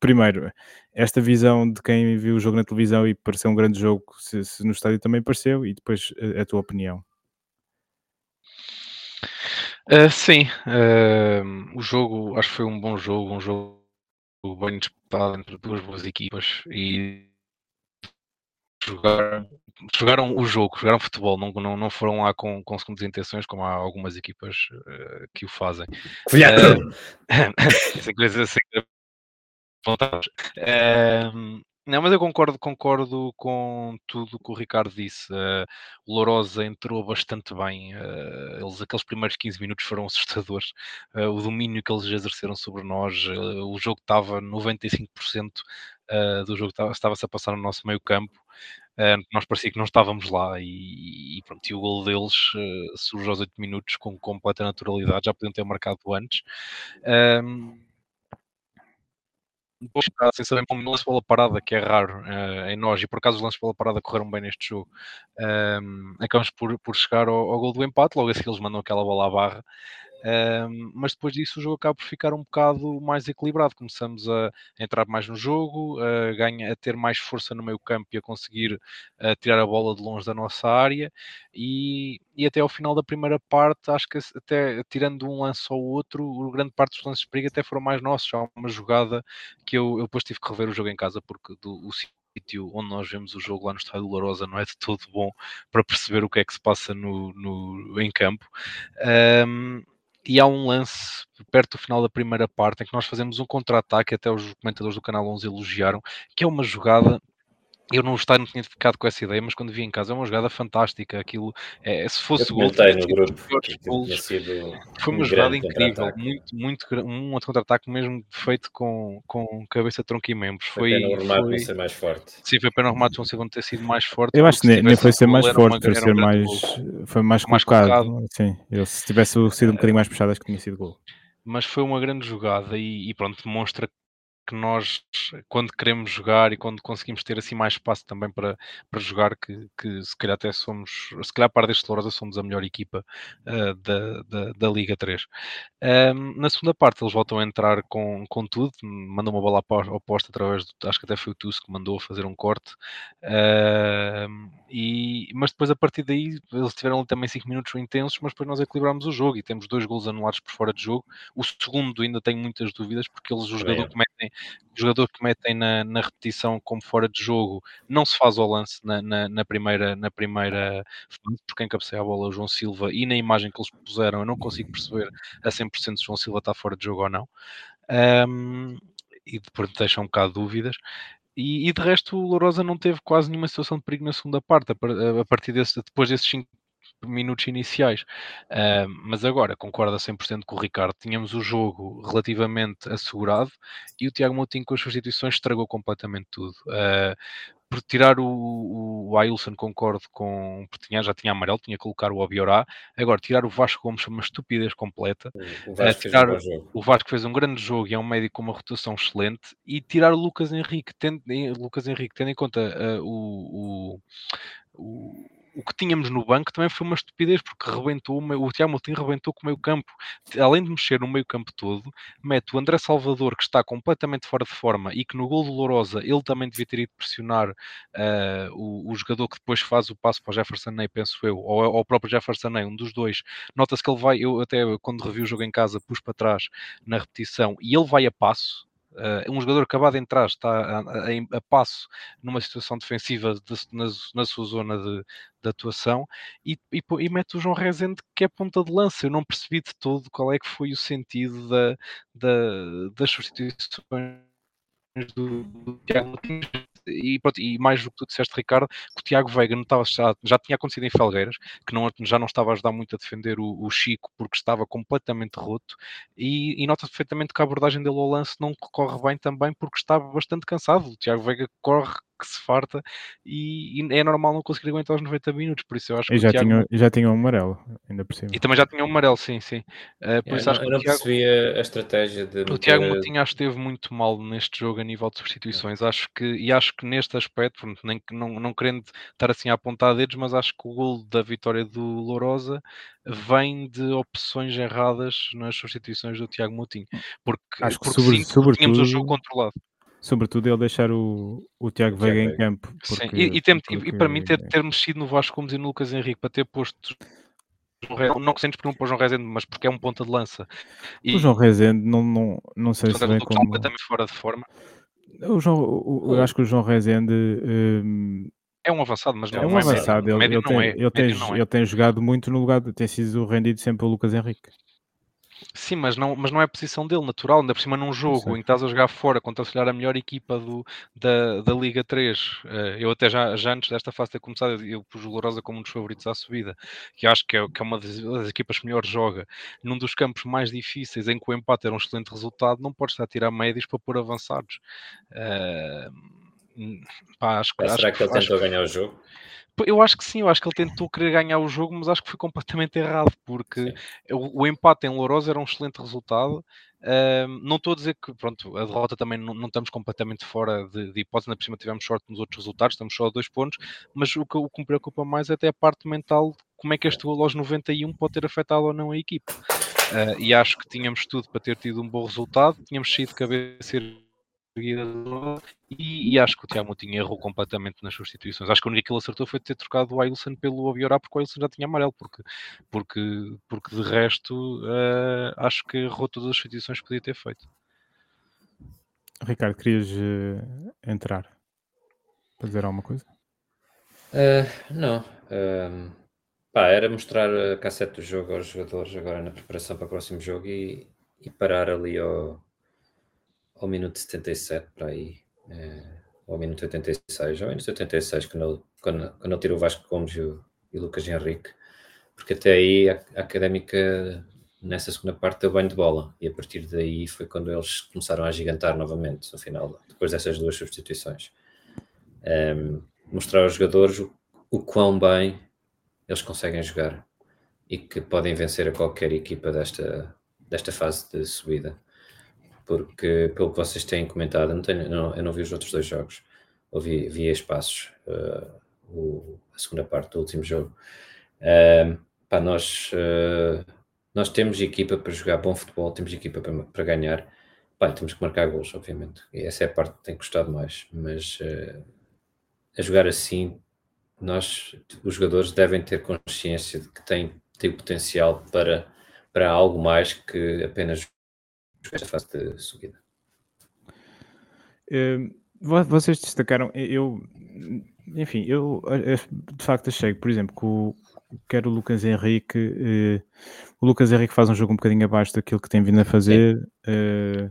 [0.00, 0.52] primeiro,
[0.92, 4.44] esta visão de quem viu o jogo na televisão e pareceu um grande jogo, se,
[4.44, 7.04] se no estádio também pareceu, e depois a, a tua opinião.
[9.90, 13.75] Uh, sim, uh, o jogo acho que foi um bom jogo, um jogo
[14.54, 17.28] bem disputado entre duas boas equipas e
[18.84, 19.48] jogaram,
[19.98, 23.64] jogaram o jogo, jogaram futebol, não, não, não foram lá com, com segundas intenções, como
[23.64, 25.86] há algumas equipas uh, que o fazem.
[26.32, 26.92] Uh,
[27.98, 28.60] essa coisa assim.
[29.88, 35.32] Uh, não, mas eu concordo, concordo com tudo que o Ricardo disse.
[35.32, 35.64] Uh,
[36.04, 37.94] o Lourosa entrou bastante bem.
[37.94, 40.72] Uh, eles, aqueles primeiros 15 minutos foram assustadores.
[41.14, 45.50] Uh, o domínio que eles exerceram sobre nós, o jogo estava 95%
[46.46, 48.38] do jogo estava-se a passar no nosso meio campo.
[49.32, 52.34] nós parecia que não estávamos lá e, e, pronto, e o gol deles
[52.96, 55.26] surge aos 8 minutos com completa naturalidade.
[55.26, 56.42] Já podiam ter marcado antes.
[57.42, 57.85] Um,
[59.80, 63.18] depois sem saber como lance bola parada, que é raro uh, em nós, e por
[63.18, 64.88] acaso os lances bola parada correram bem neste jogo,
[65.38, 69.04] um, acabamos por, por chegar ao, ao gol do empate, logo assim eles mandam aquela
[69.04, 69.64] bola à barra,
[70.94, 73.74] mas depois disso o jogo acaba por ficar um bocado mais equilibrado.
[73.76, 78.08] Começamos a entrar mais no jogo, a, ganha, a ter mais força no meio campo
[78.12, 78.80] e a conseguir
[79.18, 81.12] a tirar a bola de longe da nossa área.
[81.54, 85.82] E, e até ao final da primeira parte, acho que até tirando um lance ou
[85.82, 88.32] outro, grande parte dos lances de perigo até foram mais nossos.
[88.34, 89.24] Há uma jogada
[89.64, 92.70] que eu, eu depois tive que rever o jogo em casa porque do, o sítio
[92.74, 95.30] onde nós vemos o jogo lá no estádio Lourosa não é de todo bom
[95.70, 98.46] para perceber o que é que se passa no, no em campo.
[99.46, 99.82] Um,
[100.26, 103.46] e há um lance perto do final da primeira parte em que nós fazemos um
[103.46, 106.02] contra-ataque, até os comentadores do canal 11 elogiaram,
[106.36, 107.20] que é uma jogada
[107.92, 110.16] eu não estar não tinha ficado com essa ideia, mas quando vi em casa é
[110.16, 111.20] uma jogada fantástica.
[111.20, 113.40] Aquilo, é, se fosse o gol, no grupo,
[113.86, 114.28] gols,
[115.00, 120.30] foi uma jogada incrível, muito, muito um outro contra-ataque mesmo feito com, com cabeça, tronco
[120.30, 120.68] e membros.
[120.68, 122.32] Foi, foi pena ser mais forte.
[122.42, 124.36] Sim, foi pena o remate não segundo ter sido mais forte.
[124.36, 126.46] Eu acho que nem, nem foi ser mais forte, foi ser mais,
[127.06, 128.26] foi mais, mais colocado.
[128.32, 130.98] Sim, eu, se tivesse sido um bocadinho mais puxado, acho que tinha sido gol
[131.48, 133.88] mas foi uma grande jogada e, e, pronto, demonstra
[134.46, 135.02] que nós,
[135.48, 138.56] quando queremos jogar e quando conseguimos ter assim mais espaço também para,
[138.90, 142.42] para jogar, que, que se calhar até somos, se calhar para deste Lourosa somos a
[142.42, 143.04] melhor equipa
[143.46, 145.26] uh, da, da, da, Liga 3.
[145.82, 150.30] Um, na segunda parte eles voltam a entrar com, com tudo, mandam uma bola oposta
[150.30, 152.72] através do, acho que até foi o Tusk que mandou fazer um corte,
[153.24, 158.48] uh, e, mas depois a partir daí eles tiveram também 5 minutos intensos, mas depois
[158.48, 161.04] nós equilibramos o jogo e temos dois gols anulados por fora de jogo.
[161.34, 164.35] O segundo ainda tenho muitas dúvidas porque eles, o jogador que metem, o
[164.74, 168.78] jogador que metem na, na, repetição como fora de jogo não se faz ao lance
[168.84, 170.84] na, na, na primeira, na primeira
[171.46, 174.36] porque quem a bola o João Silva e na imagem que eles puseram eu não
[174.36, 175.08] consigo perceber
[175.42, 177.28] a 100% se João Silva está fora de jogo ou não.
[178.28, 178.76] Um,
[179.26, 180.76] e depois deixa um bocado de dúvidas.
[181.36, 184.40] E, e, de resto o Lourosa não teve quase nenhuma situação de perigo na segunda
[184.40, 186.48] parte, a partir desse, depois desses 5
[187.04, 188.02] minutos iniciais.
[188.50, 193.50] Uh, mas agora, concordo a 100% com o Ricardo, tínhamos o jogo relativamente assegurado
[194.00, 196.54] e o Tiago Moutinho com as substituições estragou completamente tudo.
[196.66, 197.16] Uh,
[197.68, 200.66] por tirar o, o, o Ailson, concordo com.
[200.70, 202.64] Porque tinha, já tinha amarelo, tinha que colocar o Obiorá.
[202.96, 205.32] Agora, tirar o Vasco Gomes foi uma estupidez completa.
[205.66, 208.34] O Vasco, tirar, fez um o Vasco fez um grande jogo e é um médico
[208.34, 209.56] com uma rotação excelente.
[209.66, 211.20] E tirar o Lucas Henrique, tendo,
[211.58, 214.00] Lucas Henrique, tendo em conta uh, o, o
[214.78, 215.14] o
[215.62, 219.42] que tínhamos no banco também foi uma estupidez, porque rebentou, o Tiago Moutinho rebentou com
[219.42, 219.90] o meio campo.
[220.38, 221.90] Além de mexer no meio campo todo,
[222.22, 225.52] mete o André Salvador, que está completamente fora de forma e que no gol do
[225.52, 229.96] Lourosa ele também devia ter ido pressionar uh, o, o, jogador que depois faz o
[229.96, 232.92] passo para o Jefferson Ney, penso eu, ou, ou o próprio Jefferson Ney, um dos
[232.92, 233.22] dois.
[233.54, 236.48] Nota-se que ele vai, eu até quando revi o jogo em casa pus para trás
[236.86, 238.66] na repetição e ele vai a passo,
[238.96, 241.86] Uh, um jogador acabado de entrar está a, a, a passo
[242.22, 245.04] numa situação defensiva de, na, na, sua zona de,
[245.42, 246.06] de atuação
[246.42, 249.06] e, e, e, mete o João Rezende que é ponta de lança.
[249.06, 251.76] Eu não percebi de todo qual é que foi o sentido da,
[252.14, 253.84] da das substituições
[255.14, 256.18] do, Tiago
[256.88, 260.14] e, pronto, e mais do que tu disseste, Ricardo, que o Tiago Veiga notava já,
[260.22, 263.38] já tinha acontecido em Felgueiras, que não, já não estava a ajudar muito a defender
[263.40, 265.76] o, o Chico porque estava completamente roto,
[266.16, 269.78] e, e nota perfeitamente que a abordagem dele ao lance não corre bem também porque
[269.78, 270.90] estava bastante cansado.
[270.90, 272.82] O Tiago Veiga corre que se farta
[273.24, 276.14] e, e, é normal não conseguir aguentar os 90 minutos, por isso eu acho que
[276.14, 276.46] e já, Tiago...
[276.46, 278.30] tinha, já tinha um amarelo, ainda por cima.
[278.32, 279.62] E também já tinha um amarelo, sim, sim.
[280.02, 280.98] Uh, por é, isso acho não, que eu não Tiago...
[280.98, 282.40] percebia a estratégia de...
[282.52, 285.86] O Tiago Moutinho acho que esteve muito mal neste jogo a nível de substituições, é.
[285.86, 289.94] acho que, e acho que neste aspecto, nem, não, não querendo estar assim a apontar
[289.94, 292.62] dedos, mas acho que o gol da vitória do Lourosa
[293.04, 296.86] vem de opções erradas nas substituições do Tiago Moutinho,
[297.24, 299.54] porque, acho que porque sobre, sim, porque tínhamos o jogo controlado
[300.06, 302.72] sobretudo ele deixar o, o Tiago Veiga em campo.
[302.78, 303.88] Porque, Sim, e, e, tem, porque...
[303.88, 306.44] e, para mim ter, ter mexido no Vasco Gomes e no Lucas Henrique para ter
[306.44, 306.96] posto
[308.20, 310.10] não que sentes por um para o João Rezende, mas porque é um ponta de
[310.10, 310.46] lança.
[311.04, 313.40] E, o João Rezende não, não, não sei se bem como...
[313.40, 314.46] completamente fora de forma.
[315.22, 318.28] O João, o, eu acho que o João Rezende um...
[318.64, 320.08] é um avançado, mas não é um é avançado.
[320.08, 320.68] Ele, ele, tem, é.
[320.70, 321.34] ele, tem, é.
[321.34, 324.50] ele tem jogado muito no lugar ter sido rendido sempre o Lucas Henrique.
[325.52, 328.30] Sim, mas não, mas não é a posição dele, natural, ainda por cima num jogo
[328.30, 331.52] em que estás a jogar fora contra se calhar a melhor equipa do, da, da
[331.52, 332.18] Liga 3.
[332.18, 335.42] Uh, eh, eu até já, já antes desta fase ter começado, eu pus o Lourosa
[335.42, 336.56] como um dos favoritos à subida,
[336.96, 339.26] que acho que é, que é uma das, das, equipas que melhor joga.
[339.62, 342.94] Num dos campos mais difíceis, em que o empate era um excelente resultado, não podes
[342.94, 344.58] estar a tirar médios para pôr avançados.
[345.12, 346.82] Uh,
[347.18, 348.98] pá, acho, será acho, que ele tentou ganhar o jogo?
[349.64, 352.02] Eu acho que sim, eu acho que ele tentou querer ganhar o jogo, mas acho
[352.02, 353.74] que foi completamente errado, porque
[354.10, 356.44] o, o, empate em Lourosa era um excelente resultado.
[356.82, 360.68] Uh, não estou a dizer que pronto, a derrota também não, não estamos completamente fora
[360.68, 363.28] de, de hipótese, na por cima tivemos sorte nos outros resultados, estamos só a dois
[363.28, 363.58] pontos,
[363.94, 366.78] mas o que, o que me preocupa mais é até a parte mental, como é
[366.78, 369.32] que este gol aos 91 pode ter afetado ou não a equipe.
[369.32, 373.14] Uh, e acho que tínhamos tudo para ter tido um bom resultado, tínhamos saído de
[373.14, 373.76] cabeça
[374.56, 378.48] e, e, acho que o Tiago Moutinho errou completamente nas substituições.
[378.48, 381.18] Acho que o único que ele acertou foi ter trocado o Ailson pelo Obiorá, porque
[381.18, 382.22] o Ailson já tinha amarelo, porque,
[382.70, 383.00] porque,
[383.48, 387.46] porque de resto uh, acho que errou todas as substituições que podia ter feito.
[389.22, 391.30] Ricardo, querias uh, entrar
[392.38, 393.04] para dizer alguma coisa?
[394.12, 395.04] Uh, não.
[395.30, 395.90] Ehm,
[396.52, 400.20] pá, era mostrar a cassete do jogo aos jogadores agora na preparação para o próximo
[400.20, 400.88] jogo e,
[401.20, 402.45] e parar ali ao
[403.58, 405.18] ao minuto 77 para aí,
[405.50, 405.82] é,
[406.28, 410.20] ao minuto 86, ao minuto 86, quando quando, quando ele tirou o Vasco Gomes e
[410.20, 411.50] o, e o Lucas Henrique,
[412.14, 414.24] porque até aí a, a académica
[414.62, 418.24] nessa segunda parte deu banho de bola e a partir daí foi quando eles começaram
[418.24, 421.32] a gigantar novamente no final, depois dessas duas substituições.
[422.22, 424.12] Ehm, mostrar aos jogadores o,
[424.50, 425.40] o quão bem
[426.08, 427.04] eles conseguem jogar
[427.68, 431.76] e que podem vencer a qualquer equipa desta, desta fase de subida
[432.66, 435.70] porque pelo que vocês têm comentado, eu não, tenho, não, eu não vi os outros
[435.70, 436.22] dois jogos,
[436.70, 440.76] ouvi vi espaços, uh, o, a segunda parte do último jogo.
[441.40, 441.98] Uh,
[442.28, 443.64] pá, nós, uh,
[444.14, 447.26] nós temos equipa para jogar bom futebol, temos equipa para, para ganhar,
[447.78, 450.86] pá, temos que marcar gols, obviamente, e essa é a parte que tem custado mais,
[450.92, 451.84] mas uh,
[452.76, 453.60] a jogar assim,
[454.20, 454.74] nós,
[455.04, 458.86] os jogadores, devem ter consciência de que têm, têm potencial para,
[459.32, 461.06] para algo mais que apenas
[461.92, 462.98] esta fase de subida.
[464.90, 467.20] Uh, vocês destacaram, eu,
[468.14, 468.82] enfim, eu
[469.54, 470.94] de facto achei, por exemplo, que o,
[471.48, 473.22] quer o Lucas Henrique, uh,
[473.80, 476.56] o Lucas Henrique faz um jogo um bocadinho abaixo daquilo que tem vindo a fazer.
[476.86, 477.50] Uh,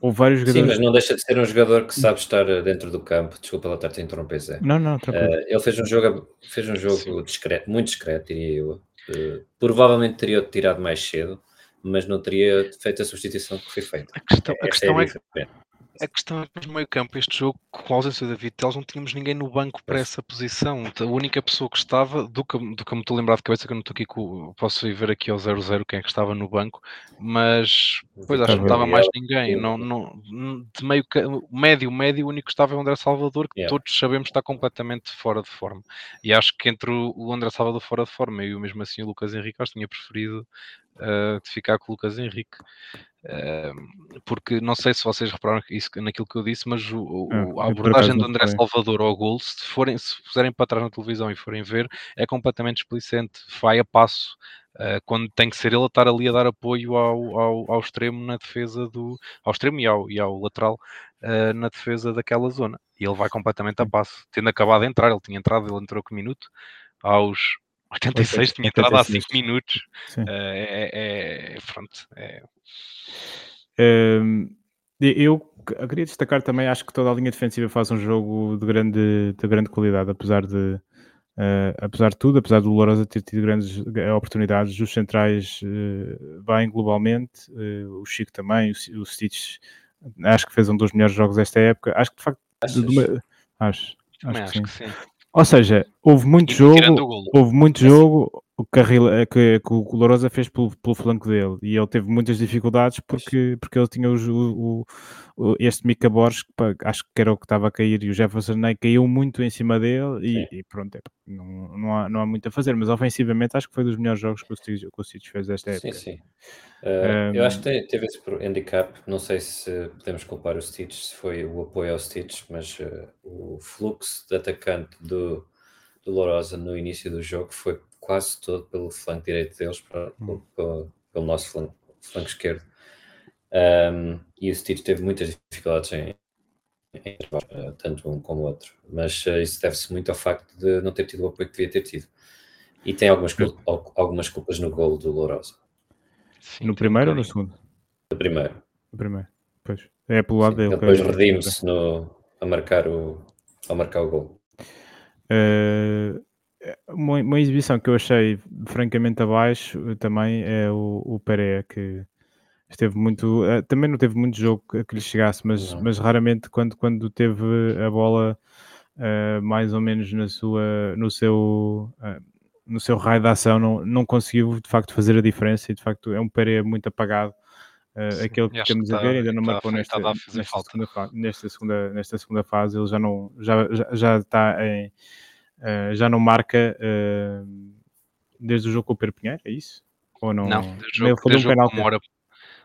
[0.00, 0.64] ou vários jogadores.
[0.64, 3.38] Sim, mas não deixa de ser um jogador que sabe estar dentro do campo.
[3.40, 4.58] Desculpa lá estar-te a interromper, Zé.
[4.62, 5.30] Não, não, tranquilo.
[5.30, 8.82] Uh, ele fez um jogo, fez um jogo discreto, muito discreto, diria eu.
[9.10, 11.40] Uh, provavelmente teria tirado mais cedo,
[11.82, 14.12] mas não teria feito a substituição que foi feita.
[14.14, 15.46] A questão, a questão é, é
[16.00, 18.76] a questão é que no meio campo, este jogo, com a ausência da David Teles,
[18.76, 20.84] não tínhamos ninguém no banco para essa posição.
[21.00, 23.42] A única pessoa que estava, do que, do que eu me estou a lembrar de
[23.42, 26.02] cabeça, que eu não estou aqui com, posso ir ver aqui ao 0-0 quem é
[26.02, 26.80] que estava no banco,
[27.18, 29.56] mas depois acho que não estava mais ninguém.
[29.56, 30.20] Não, não,
[30.76, 31.04] de meio,
[31.50, 33.68] médio, médio, o único que estava é o André Salvador, que yeah.
[33.68, 35.82] todos sabemos está completamente fora de forma.
[36.22, 39.06] E acho que entre o André Salvador fora de forma e o mesmo assim o
[39.06, 40.46] Lucas Henrique, acho que tinha preferido
[41.00, 42.58] uh, ficar com o Lucas Henrique.
[44.24, 47.64] Porque não sei se vocês repararam isso naquilo que eu disse, mas o, o, ah,
[47.64, 51.30] a abordagem do André Salvador ao gol, se, forem, se puserem para trás na televisão
[51.30, 54.36] e forem ver, é completamente explicente, vai a passo.
[54.76, 57.80] Uh, quando tem que ser ele a estar ali a dar apoio ao, ao, ao
[57.80, 60.78] extremo na defesa do ao extremo e ao, e ao lateral
[61.22, 62.78] uh, na defesa daquela zona.
[62.98, 66.02] E ele vai completamente a passo, tendo acabado de entrar, ele tinha entrado, ele entrou
[66.02, 66.48] com minuto
[67.02, 67.58] aos
[67.90, 69.76] 86, tinha entrado há 5 minutos
[70.16, 70.90] uh, é,
[71.54, 72.42] é, pronto é,
[74.20, 74.48] um,
[75.00, 75.40] eu
[75.88, 79.48] queria destacar também, acho que toda a linha defensiva faz um jogo de grande, de
[79.48, 80.74] grande qualidade, apesar de,
[81.36, 83.78] uh, apesar de tudo, apesar do Lourosa ter tido grandes
[84.16, 89.58] oportunidades, os centrais uh, bem globalmente, uh, o Chico também, o, o Stitch,
[90.24, 91.92] acho que fez um dos melhores jogos desta época.
[91.96, 93.24] Acho que de facto, de uma,
[93.60, 94.62] acho, acho, que, sim.
[94.62, 94.84] que sim.
[95.38, 96.80] Ou seja, houve muito jogo,
[97.32, 101.58] houve muito jogo que, a, que, que o Lourosa fez pelo, pelo, flanco dele.
[101.62, 104.84] E ele teve muitas dificuldades porque, porque ele tinha o,
[105.36, 106.52] o, este Mika Borges, que
[106.84, 109.50] acho que era o que estava a cair, e o Jefferson Ney caiu muito em
[109.50, 111.44] cima dele e, e pronto, é, não,
[111.78, 114.42] não, há, não há muito a fazer, mas ofensivamente acho que foi dos melhores jogos
[114.42, 115.92] que o Stitch fez desta época.
[115.92, 116.18] Sim, sim.
[116.82, 120.94] Uh, um, eu acho que teve esse handicap, não sei se podemos culpar o Stitch,
[120.94, 125.46] se foi o apoio ao Stitch, mas uh, o fluxo de atacante do,
[126.04, 130.40] do Lourosa no início do jogo foi quase todo pelo flanco direito deles, para, hum.
[130.54, 132.62] pelo, pelo, nosso flanco, flanco esquerdo.
[133.52, 136.14] Um, e o Stitch teve muitas dificuldades em,
[136.94, 140.80] em uh, tanto um como o outro, mas uh, isso deve-se muito ao facto de
[140.82, 142.06] não ter tido o apoio que devia ter tido.
[142.84, 143.34] E tem algumas,
[143.96, 145.54] algumas culpas no gol do Lourosa.
[146.40, 147.52] Sim, no primeiro ou no segundo?
[148.10, 148.62] No primeiro.
[148.92, 149.28] No primeiro,
[149.64, 149.88] pois.
[150.08, 150.70] É pelo lado Sim, dele.
[150.70, 151.66] Depois redime-se
[152.40, 153.20] a marcar o,
[153.68, 154.40] a marcar o gol.
[155.30, 156.24] Uh,
[156.88, 162.04] uma, uma, exibição que eu achei francamente abaixo também é o, o Pereira, que
[162.68, 163.44] esteve muito.
[163.44, 167.42] Uh, também não teve muito jogo que lhe chegasse, mas, mas raramente quando, quando teve
[167.84, 168.38] a bola
[168.96, 171.92] uh, mais ou menos na sua, no seu
[172.68, 175.82] no seu raio de ação não, não conseguiu de facto fazer a diferença e de
[175.82, 177.32] facto é um Pereira muito apagado.
[177.96, 182.18] Uh, aquele que estamos a ver ainda não marcou nesta, nesta, segunda, nesta, segunda, nesta
[182.18, 184.92] segunda fase, ele já não já, já, já está em,
[185.60, 187.46] uh, já não marca uh,
[188.38, 189.82] desde o jogo com o Pedro Pinheiro, é isso?
[190.20, 190.48] Ou não?
[190.48, 192.00] Não, desde, o jogo, desde, um jogo memória,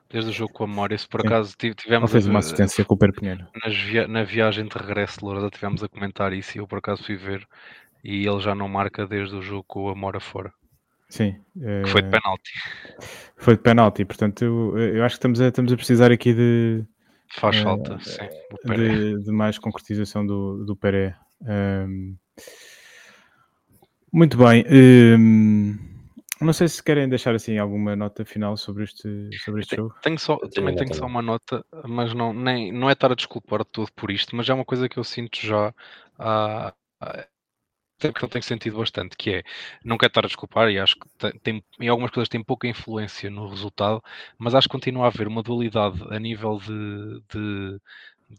[0.10, 1.27] desde o jogo com a memória, se por Sim.
[1.27, 2.12] acaso tivemos.
[2.12, 3.47] fez uma assistência com o Pedro Pinheiro.
[3.86, 7.03] Via, na viagem de regresso de Lourdes tivemos a comentar isso e eu por acaso
[7.03, 7.47] fui ver
[8.03, 10.51] e ele já não marca desde o jogo com a Mora fora.
[11.10, 11.36] Sim.
[11.53, 12.51] Que foi de eh, penalti.
[13.38, 16.84] Foi de penalti, portanto eu, eu acho que estamos a, estamos a precisar aqui de.
[17.36, 18.27] Faz uh, falta, sim.
[18.65, 21.15] De, de, mais concretização do, do Peré.
[21.41, 22.15] Um,
[24.13, 24.63] muito bem.
[24.69, 25.93] Um, ehm,
[26.43, 29.95] não sei se querem deixar assim alguma nota final sobre este, sobre este tenho, jogo.
[30.02, 33.63] Tenho só, também tenho só uma nota, mas não, nem, não é estar a desculpar
[33.65, 35.73] tudo por isto, mas é uma coisa que eu sinto já
[36.19, 36.73] há,
[37.99, 39.43] que ele tem sentido bastante, que é,
[39.84, 43.30] não quero estar a desculpar, e acho que tem, em algumas coisas tem pouca influência
[43.30, 44.03] no resultado,
[44.38, 47.80] mas acho que continua a haver uma dualidade a nível de, de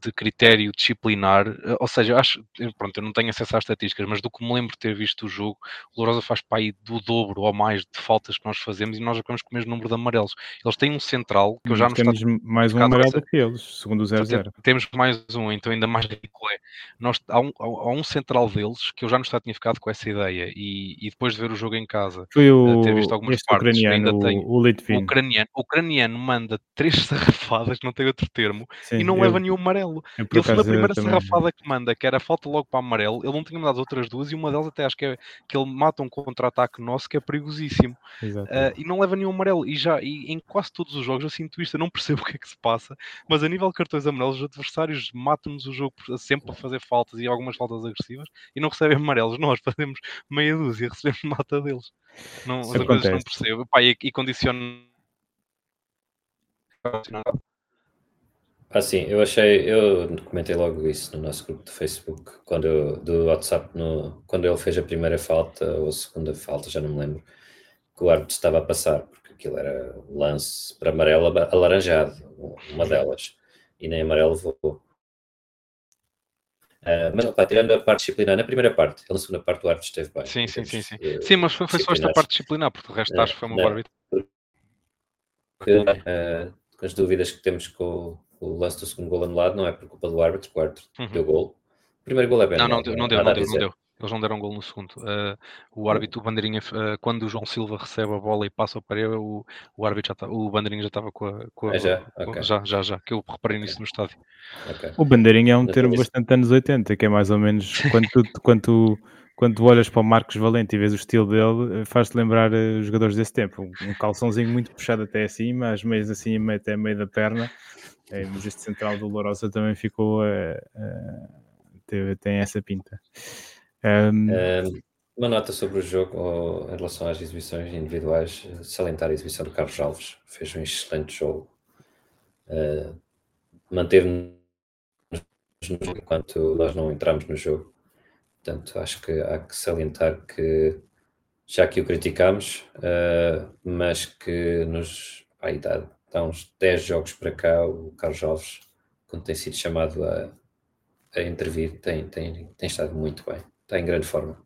[0.03, 2.45] de critério disciplinar, eh, ou seja, acho,
[2.77, 5.27] pronto, eu não tenho acesso às estatísticas, mas do que me lembro de ter visto
[5.27, 5.59] o jogo,
[5.95, 9.01] o Lourosa faz para aí do dobro ou mais de faltas que nós fazemos e
[9.01, 10.35] nós acabamos com o mesmo número de amarelos.
[10.65, 13.63] Eles têm um central que eu já não temos mais um amarelo do que eles,
[13.63, 14.51] segundo o 0-0.
[14.63, 16.59] Temos mais um, então ainda mais ridículo é.
[16.99, 19.91] Nós, há, um, há um central deles que eu já no estado tinha ficado com
[19.91, 23.13] essa ideia e, e depois de ver o jogo em casa, Foi o, ter visto
[23.13, 28.07] algumas partes, ucraniano, ainda tenho, o, o, ucraniano, o ucraniano manda três sarrafadas, não tem
[28.07, 29.84] outro termo, Sim, e não eu, leva nenhum amarelo.
[30.19, 33.45] Ele foi a primeira sarrafada que manda, que era falta logo para amarelo, ele não
[33.45, 35.19] tinha mandado outras duas e uma delas até acho que é
[35.49, 37.97] que ele mata um contra-ataque nosso que é perigosíssimo.
[38.23, 39.67] Uh, e não leva nenhum amarelo.
[39.67, 42.25] E já e em quase todos os jogos eu sinto isto, eu não percebo o
[42.25, 42.97] que é que se passa,
[43.29, 47.21] mas a nível de cartões amarelos, os adversários matam-nos o jogo sempre a fazer faltas
[47.21, 49.39] e algumas faltas agressivas e não recebem amarelos.
[49.39, 49.99] Nós fazemos
[50.31, 51.93] meia dúzia e recebemos mata deles.
[52.47, 53.67] Não, as coisas não percebo.
[53.67, 54.61] Pá, e, e condiciona
[58.75, 62.97] ah, sim, eu achei, eu comentei logo isso no nosso grupo de Facebook, quando eu,
[62.97, 66.89] do WhatsApp, no, quando ele fez a primeira falta ou a segunda falta, já não
[66.89, 67.23] me lembro,
[67.97, 72.17] que o árbitro estava a passar, porque aquilo era lance para amarelo alaranjado,
[72.73, 73.37] uma delas,
[73.79, 74.83] e nem amarelo vou.
[76.83, 79.69] Uh, mas, pá, tirando a parte disciplinar, na primeira parte, ele na segunda parte o
[79.69, 80.27] árbitro esteve bem.
[80.27, 80.83] Sim, sim, sim.
[80.83, 83.35] Sim, uh, sim mas foi, foi só esta parte disciplinar, porque o resto uh, acho
[83.35, 83.93] que foi um bom árbitro.
[85.63, 89.73] Uh, com as dúvidas que temos com, o lance do segundo gol anulado não é
[89.73, 91.09] por culpa do árbitro, o árbitro uhum.
[91.09, 91.57] deu gol.
[92.03, 93.75] O primeiro gol é bem Não, não, deu, não, deu, não, deu, não deu.
[94.01, 94.93] Eles não deram gol no segundo.
[94.99, 95.39] Uh,
[95.75, 98.83] o árbitro, o Bandeirinha, uh, quando o João Silva recebe a bola e passa ao
[98.83, 101.47] parede, o, o árbitro já tá, o Bandeirinha já estava com a.
[101.55, 101.97] Com a é já?
[101.99, 102.43] Com, okay.
[102.43, 103.81] já, já, já, que eu reparei nisso okay.
[103.81, 104.19] no estádio.
[104.77, 104.91] Okay.
[104.97, 108.23] O Bandeirinha é um termo bastante anos 80, que é mais ou menos quando tu,
[108.43, 108.99] quando tu,
[109.37, 112.53] quando tu olhas para o Marcos Valente e vês o estilo dele, eh, faz-te lembrar
[112.53, 113.63] uh, os jogadores desse tempo.
[113.63, 117.49] Um calçãozinho muito puxado até acima, as meias assim até meio da perna
[118.11, 120.23] mas este central do Lourosa também ficou
[121.87, 123.01] teve, tem essa pinta.
[123.85, 124.31] Um...
[124.31, 124.81] Um,
[125.17, 129.53] uma nota sobre o jogo ou, em relação às exibições individuais, salientar a exibição do
[129.53, 131.49] Carlos Alves, fez um excelente jogo,
[132.49, 133.01] uh,
[133.71, 134.35] manteve-nos
[135.71, 137.73] enquanto nós não entramos no jogo.
[138.43, 140.81] Portanto, acho que há que salientar que
[141.47, 147.33] já que o criticamos, uh, mas que nos a idade há uns 10 jogos para
[147.33, 148.61] cá, o Carlos Alves,
[149.07, 150.31] quando tem sido chamado a,
[151.17, 154.43] a intervir, tem, tem, tem estado muito bem, está em grande forma.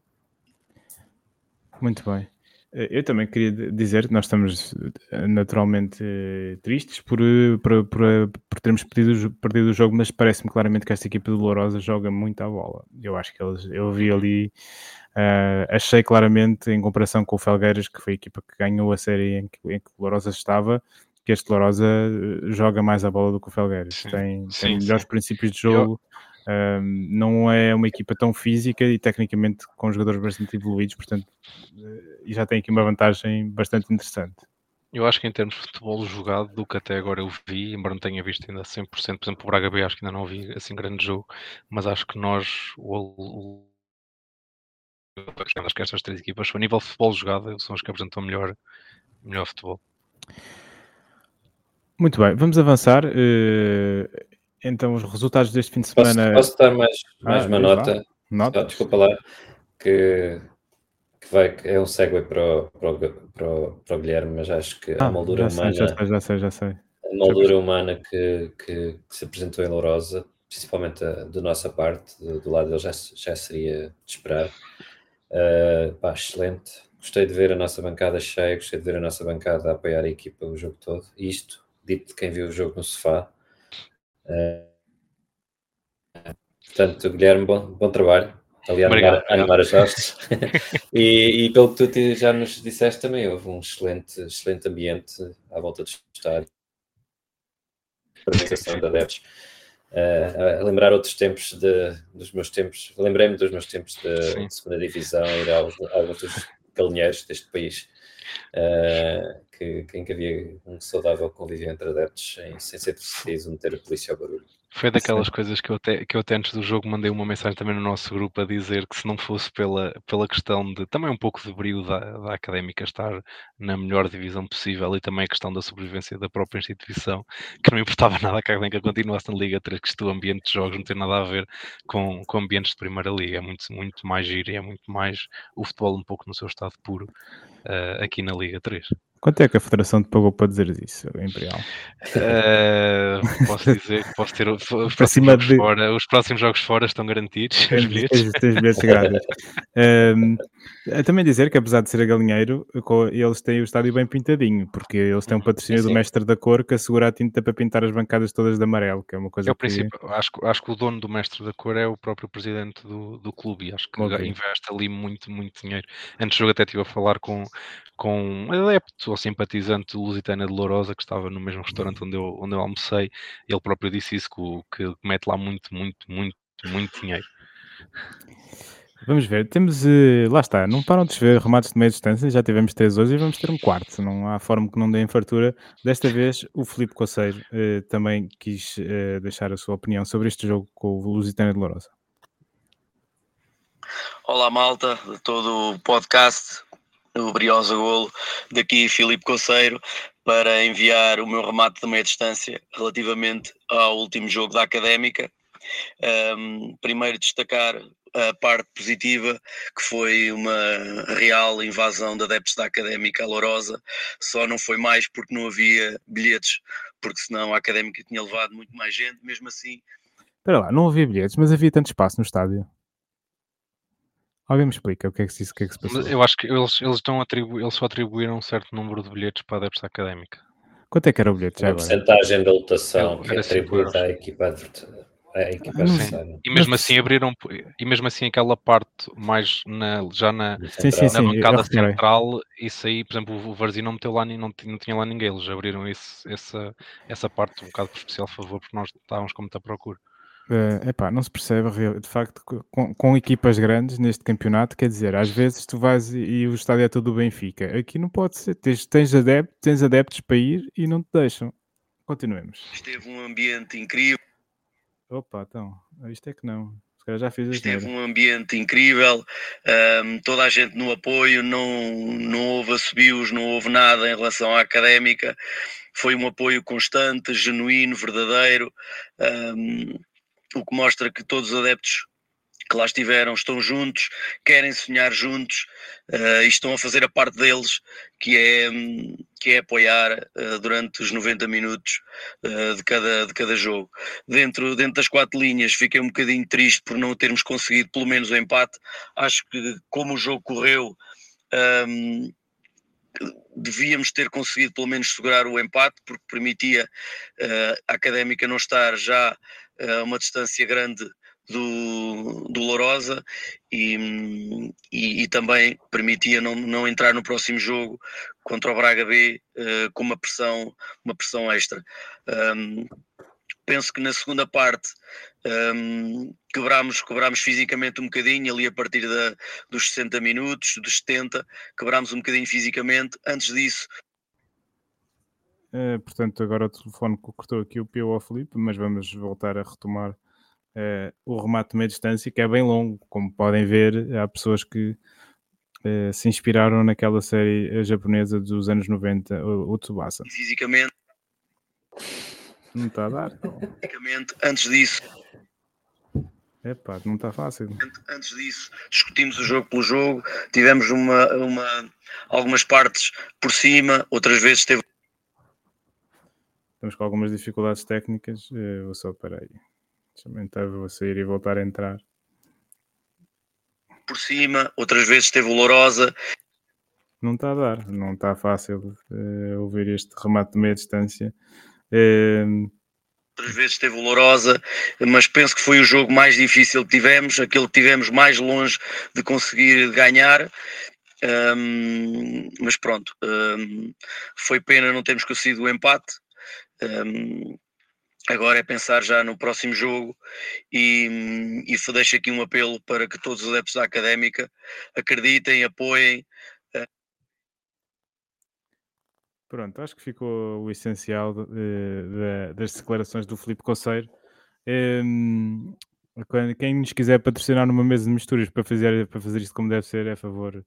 [1.81, 2.29] Muito bem.
[2.73, 4.75] Eh, eu também queria dizer que nós estamos
[5.11, 7.19] eh, naturalmente eh, tristes por,
[7.63, 11.39] por, por, por termos perdido, perdido o jogo, mas parece-me claramente que esta equipa do
[11.39, 12.85] Lourosa joga muito à bola.
[13.03, 14.53] Eu acho que eles, eu vi ali,
[15.17, 18.97] uh, achei claramente, em comparação com o Felgueiras, que foi a equipa que ganhou a
[18.97, 20.83] série em que, em que o Lourosa estava,
[21.29, 23.97] que este Lourosa eh, joga mais a bola do que o Felgueiras.
[23.97, 25.09] Sim, tem, sim, tem melhores sim.
[25.09, 26.01] princípios de jogo.
[26.47, 26.81] Eu...
[26.81, 31.27] Um, não é uma equipa tão física e tecnicamente com jogadores bastante evoluídos, portanto,
[31.77, 34.37] eh, e já tem aqui uma vantagem bastante interessante.
[34.91, 37.93] Eu acho que em termos de futebol jogado, do que até agora eu vi, embora
[37.95, 40.51] não tenha visto ainda 100%, por exemplo, o Braga B acho que ainda não vi
[40.57, 41.27] assim grande jogo,
[41.69, 43.67] mas acho que nós, o
[45.37, 48.57] acho que estas três equipas, a nível de futebol jogado, são as que apresentam melhor,
[49.23, 49.79] melhor futebol.
[51.99, 53.05] Muito bem, vamos avançar.
[53.05, 54.09] Uh,
[54.63, 56.33] então, os resultados deste fim de semana.
[56.33, 58.07] Posso, posso dar mais, mais ah, uma nota?
[58.31, 58.65] nota?
[58.65, 59.19] Desculpa lá,
[59.81, 60.41] que,
[61.21, 64.49] que, vai, é um segue para o, para, o, para, o, para o Guilherme, mas
[64.49, 65.73] acho que ah, a moldura humana.
[65.73, 66.69] Já sei, já sei, já sei.
[66.69, 72.15] A moldura humana que, que, que, se apresentou em Lourosa, principalmente a, da nossa parte,
[72.23, 74.49] do, do lado dele, já, já seria de esperar.
[75.31, 76.71] Uh, pá, excelente.
[77.01, 80.05] Gostei de ver a nossa bancada cheia, gostei de ver a nossa bancada a apoiar
[80.05, 81.05] a equipa o jogo todo.
[81.17, 83.33] Isto dito de quem viu o jogo no sofá.
[84.27, 84.69] Uh,
[86.67, 88.39] portanto, Guilherme, bom, bom trabalho.
[88.69, 90.17] Ali a animar, animar as hostes.
[90.93, 95.15] e, e, pelo que tu já nos disseste também, houve um excelente, excelente ambiente
[95.51, 96.49] à volta do estádio.
[98.27, 99.23] Apresentação de adeptos.
[99.91, 104.55] Uh, a lembrar outros tempos de, dos meus tempos, lembrei-me dos meus tempos de, de
[104.55, 107.89] segunda divisão, ir a alguns dos galinheiros deste país.
[108.55, 113.51] Uh, que, que, em que havia um saudável convívio entre adeptos sem, sem ser preciso
[113.51, 114.45] meter a polícia ao barulho.
[114.71, 115.33] Foi daquelas Sim.
[115.33, 117.81] coisas que eu, até, que eu até antes do jogo mandei uma mensagem também no
[117.81, 121.41] nosso grupo a dizer que se não fosse pela, pela questão de também um pouco
[121.43, 123.23] de brilho da, da académica estar
[123.59, 127.25] na melhor divisão possível e também a questão da sobrevivência da própria instituição,
[127.65, 130.45] que não importava nada que a académica continuasse na Liga 3, que isto o ambiente
[130.45, 131.49] de jogos não tem nada a ver
[131.87, 135.27] com, com ambientes de Primeira Liga, é muito, muito mais giro e é muito mais
[135.57, 137.07] o futebol um pouco no seu estado puro
[137.67, 138.87] uh, aqui na Liga 3.
[139.21, 141.59] Quanto é que a Federação te pagou para dizer isso, Imperial?
[142.17, 145.57] Uh, posso dizer que posso ter os próximos, jogos de...
[145.57, 147.67] fora, os próximos jogos fora estão garantidos.
[147.67, 148.31] Tens, bilhetes.
[148.41, 149.21] Tens, bilhetes grátis.
[150.17, 150.37] um,
[151.05, 152.67] também dizer que, apesar de ser a galinheiro,
[153.13, 155.93] eles têm o estádio bem pintadinho, porque eles têm um patrocínio sim, sim.
[155.93, 159.03] do mestre da cor que assegura a tinta para pintar as bancadas todas de amarelo,
[159.03, 159.61] que é uma coisa é o que...
[159.61, 159.99] princípio.
[160.09, 163.33] Acho, acho que o dono do mestre da cor é o próprio presidente do, do
[163.33, 164.27] clube e acho que okay.
[164.27, 165.87] investe ali muito, muito dinheiro.
[166.21, 167.45] Antes do jogo até estive a falar com,
[167.97, 172.39] com um adepto ou simpatizante lusitana de Lourosa que estava no mesmo restaurante onde eu,
[172.41, 173.11] onde eu almocei.
[173.49, 176.37] Ele próprio disse isso, que, que mete lá muito, muito, muito,
[176.67, 177.25] muito dinheiro.
[179.07, 182.43] Vamos ver, temos, uh, lá está, não param de chover remates de meia distância, já
[182.43, 185.55] tivemos três hoje e vamos ter um quarto, não há forma que não dê fartura.
[185.85, 190.49] Desta vez o Filipe Coceiro uh, também quis uh, deixar a sua opinião sobre este
[190.49, 191.89] jogo com o Lusitana de Lourosa.
[194.25, 196.63] Olá malta, de todo o podcast,
[197.19, 198.11] o Briosa Golo,
[198.53, 199.81] daqui Filipe Coceiro,
[200.25, 205.31] para enviar o meu remate de meia distância relativamente ao último jogo da Académica.
[206.37, 207.77] Um, primeiro destacar
[208.15, 209.41] a parte positiva,
[209.77, 210.53] que foi uma
[211.19, 213.81] real invasão de adeptos da Académica Lourosa,
[214.21, 216.61] só não foi mais porque não havia bilhetes,
[217.01, 219.81] porque senão a Académica tinha levado muito mais gente, mesmo assim...
[220.39, 222.67] Espera lá, não havia bilhetes, mas havia tanto espaço no estádio.
[224.49, 226.01] Alguém me explica o que é que se, o que é que se passou?
[226.03, 229.43] Eu acho que eles, eles, estão atribu eles só atribuíram um certo número de bilhetes
[229.43, 230.39] para adeptos da académica.
[230.89, 231.61] Quanto é que era o bilhete?
[231.61, 235.09] Já a porcentagem da lotação que é atribuída à equipa adversária.
[236.45, 237.33] E mesmo assim abriram,
[237.79, 242.87] e mesmo assim aquela parte mais na, já na, sim, sim, na bancada central, isso
[242.87, 245.87] aí, por exemplo, o Varzim não meteu lá, não, não tinha lá ninguém, eles abriram
[245.87, 246.75] esse, essa,
[247.09, 249.99] essa parte um bocado por especial favor, porque nós estávamos com muita procura.
[250.51, 251.71] Uh, epá, não se percebe
[252.01, 256.19] de facto com, com, equipas grandes neste campeonato, quer dizer, às vezes tu vais e,
[256.19, 257.79] e o estádio é todo o Benfica.
[257.79, 261.53] Aqui não pode ser, tens, tens, adeptos, tens adeptos para ir e não te deixam.
[262.07, 262.71] Continuemos.
[262.73, 264.19] Esteve um ambiente incrível.
[265.11, 265.79] Opa, então,
[266.11, 266.75] isto é que não.
[267.51, 269.25] Esteve um ambiente incrível,
[270.05, 274.55] um, toda a gente no apoio, não, não houve assobios, não houve nada em relação
[274.55, 275.35] à académica.
[275.95, 278.71] Foi um apoio constante, genuíno, verdadeiro.
[279.19, 279.99] Um,
[280.55, 282.07] o que mostra que todos os adeptos
[282.71, 284.11] que lá estiveram estão juntos,
[284.45, 285.67] querem sonhar juntos
[286.13, 287.81] uh, e estão a fazer a parte deles,
[288.21, 288.71] que é,
[289.41, 292.01] que é apoiar uh, durante os 90 minutos
[292.45, 293.91] uh, de, cada, de cada jogo.
[294.27, 298.31] Dentro, dentro das quatro linhas, fiquei um bocadinho triste por não termos conseguido pelo menos
[298.31, 298.79] o empate.
[299.17, 300.97] Acho que, como o jogo correu.
[301.87, 302.31] Um,
[303.57, 306.85] devíamos ter conseguido pelo menos segurar o empate, porque permitia
[307.41, 309.37] uh, a académica não estar já
[309.81, 311.09] a uma distância grande
[311.49, 313.25] do, Lourosa
[313.73, 313.97] e,
[314.93, 317.99] e, e, também permitia não, não entrar no próximo jogo
[318.45, 320.75] contra o Braga B uh, com uma pressão,
[321.05, 321.83] uma pressão extra.
[322.55, 322.87] Um,
[323.65, 324.89] penso que na segunda parte
[325.75, 327.03] um, quebrámos
[327.41, 329.37] fisicamente um bocadinho, ali a partir da,
[329.71, 331.47] dos 60 minutos, dos 70,
[331.79, 333.19] quebrámos um bocadinho fisicamente.
[333.27, 333.87] Antes disso,
[335.73, 339.63] Uh, portanto, agora o telefone cortou aqui o pio ao Felipe, mas vamos voltar a
[339.63, 342.99] retomar uh, o remate de meia distância, que é bem longo.
[343.09, 344.97] Como podem ver, há pessoas que
[345.85, 350.25] uh, se inspiraram naquela série japonesa dos anos 90, o, o Tsubasa.
[350.31, 350.93] Fisicamente.
[352.75, 353.31] Não está a dar.
[353.81, 355.03] Fisicamente, antes disso.
[356.65, 357.71] Epá, não está fácil.
[358.11, 361.93] Antes disso, discutimos o jogo pelo jogo, tivemos uma, uma,
[362.29, 364.83] algumas partes por cima, outras vezes teve
[366.79, 368.49] Estamos com algumas dificuldades técnicas.
[368.53, 369.49] Uh, vou só parar aí.
[370.15, 371.99] Deixa-me entrar, vou sair e voltar a entrar.
[374.07, 376.15] Por cima, outras vezes teve o Lourosa.
[377.21, 381.35] Não está a dar, não está fácil uh, ouvir este remate de meia distância.
[381.91, 382.71] Uh,
[383.37, 384.63] outras vezes teve o Lourosa,
[385.01, 388.79] mas penso que foi o jogo mais difícil que tivemos, aquele que tivemos mais longe
[389.17, 390.49] de conseguir ganhar.
[391.25, 393.93] Um, mas pronto, um,
[394.37, 396.21] foi pena não termos conseguido o empate,
[396.83, 397.59] um,
[398.29, 400.17] agora é pensar já no próximo jogo
[400.73, 404.51] e, e deixo aqui um apelo para que todos os adeptos da académica
[404.97, 406.27] acreditem, apoiem.
[406.75, 406.87] Uh...
[409.49, 414.09] Pronto, acho que ficou o essencial de, de, das declarações do Filipe Conceiro.
[414.67, 415.75] Um,
[416.59, 419.87] quem nos quiser patrocinar numa mesa de misturas para fazer, para fazer isto como deve
[419.87, 420.65] ser, é a favor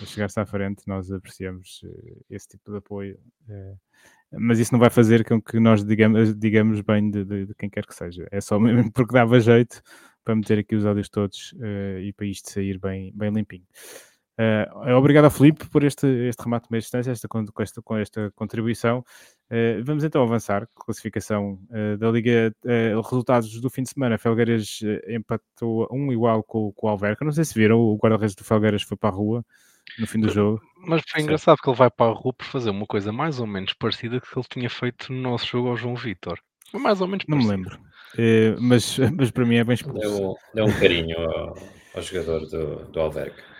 [0.00, 0.82] de chegar-se à frente.
[0.86, 3.18] Nós apreciamos eh, esse tipo de apoio.
[3.48, 3.74] Eh,
[4.32, 7.70] mas isso não vai fazer com que nós digamos, digamos bem de, de, de quem
[7.70, 8.26] quer que seja.
[8.30, 9.82] É só mesmo porque dava jeito
[10.24, 13.64] para meter aqui os áudios todos uh, e para isto sair bem, bem limpinho.
[14.38, 17.96] Uh, obrigado a Felipe por este, este remate de meia distância, esta, com, esta, com
[17.96, 18.98] esta contribuição.
[19.50, 20.68] Uh, vamos então avançar.
[20.74, 22.52] Classificação uh, da Liga,
[23.08, 24.18] resultados do fim de semana.
[24.18, 27.24] Felgueiras empatou um igual com, com o Alverca.
[27.24, 29.44] Não sei se viram, o guarda-redes do Felgueiras foi para a rua
[29.98, 30.60] no fim do jogo.
[30.86, 33.46] Mas foi engraçado que ele vai para a rua por fazer uma coisa mais ou
[33.46, 36.38] menos parecida que ele tinha feito no nosso jogo ao João Vitor.
[36.72, 37.78] Mais ou menos Não me lembro.
[38.60, 40.00] mas, mas para mim é bem expulso.
[40.00, 41.58] Deu, deu um carinho ao,
[41.94, 43.55] ao jogador do, do Alverca.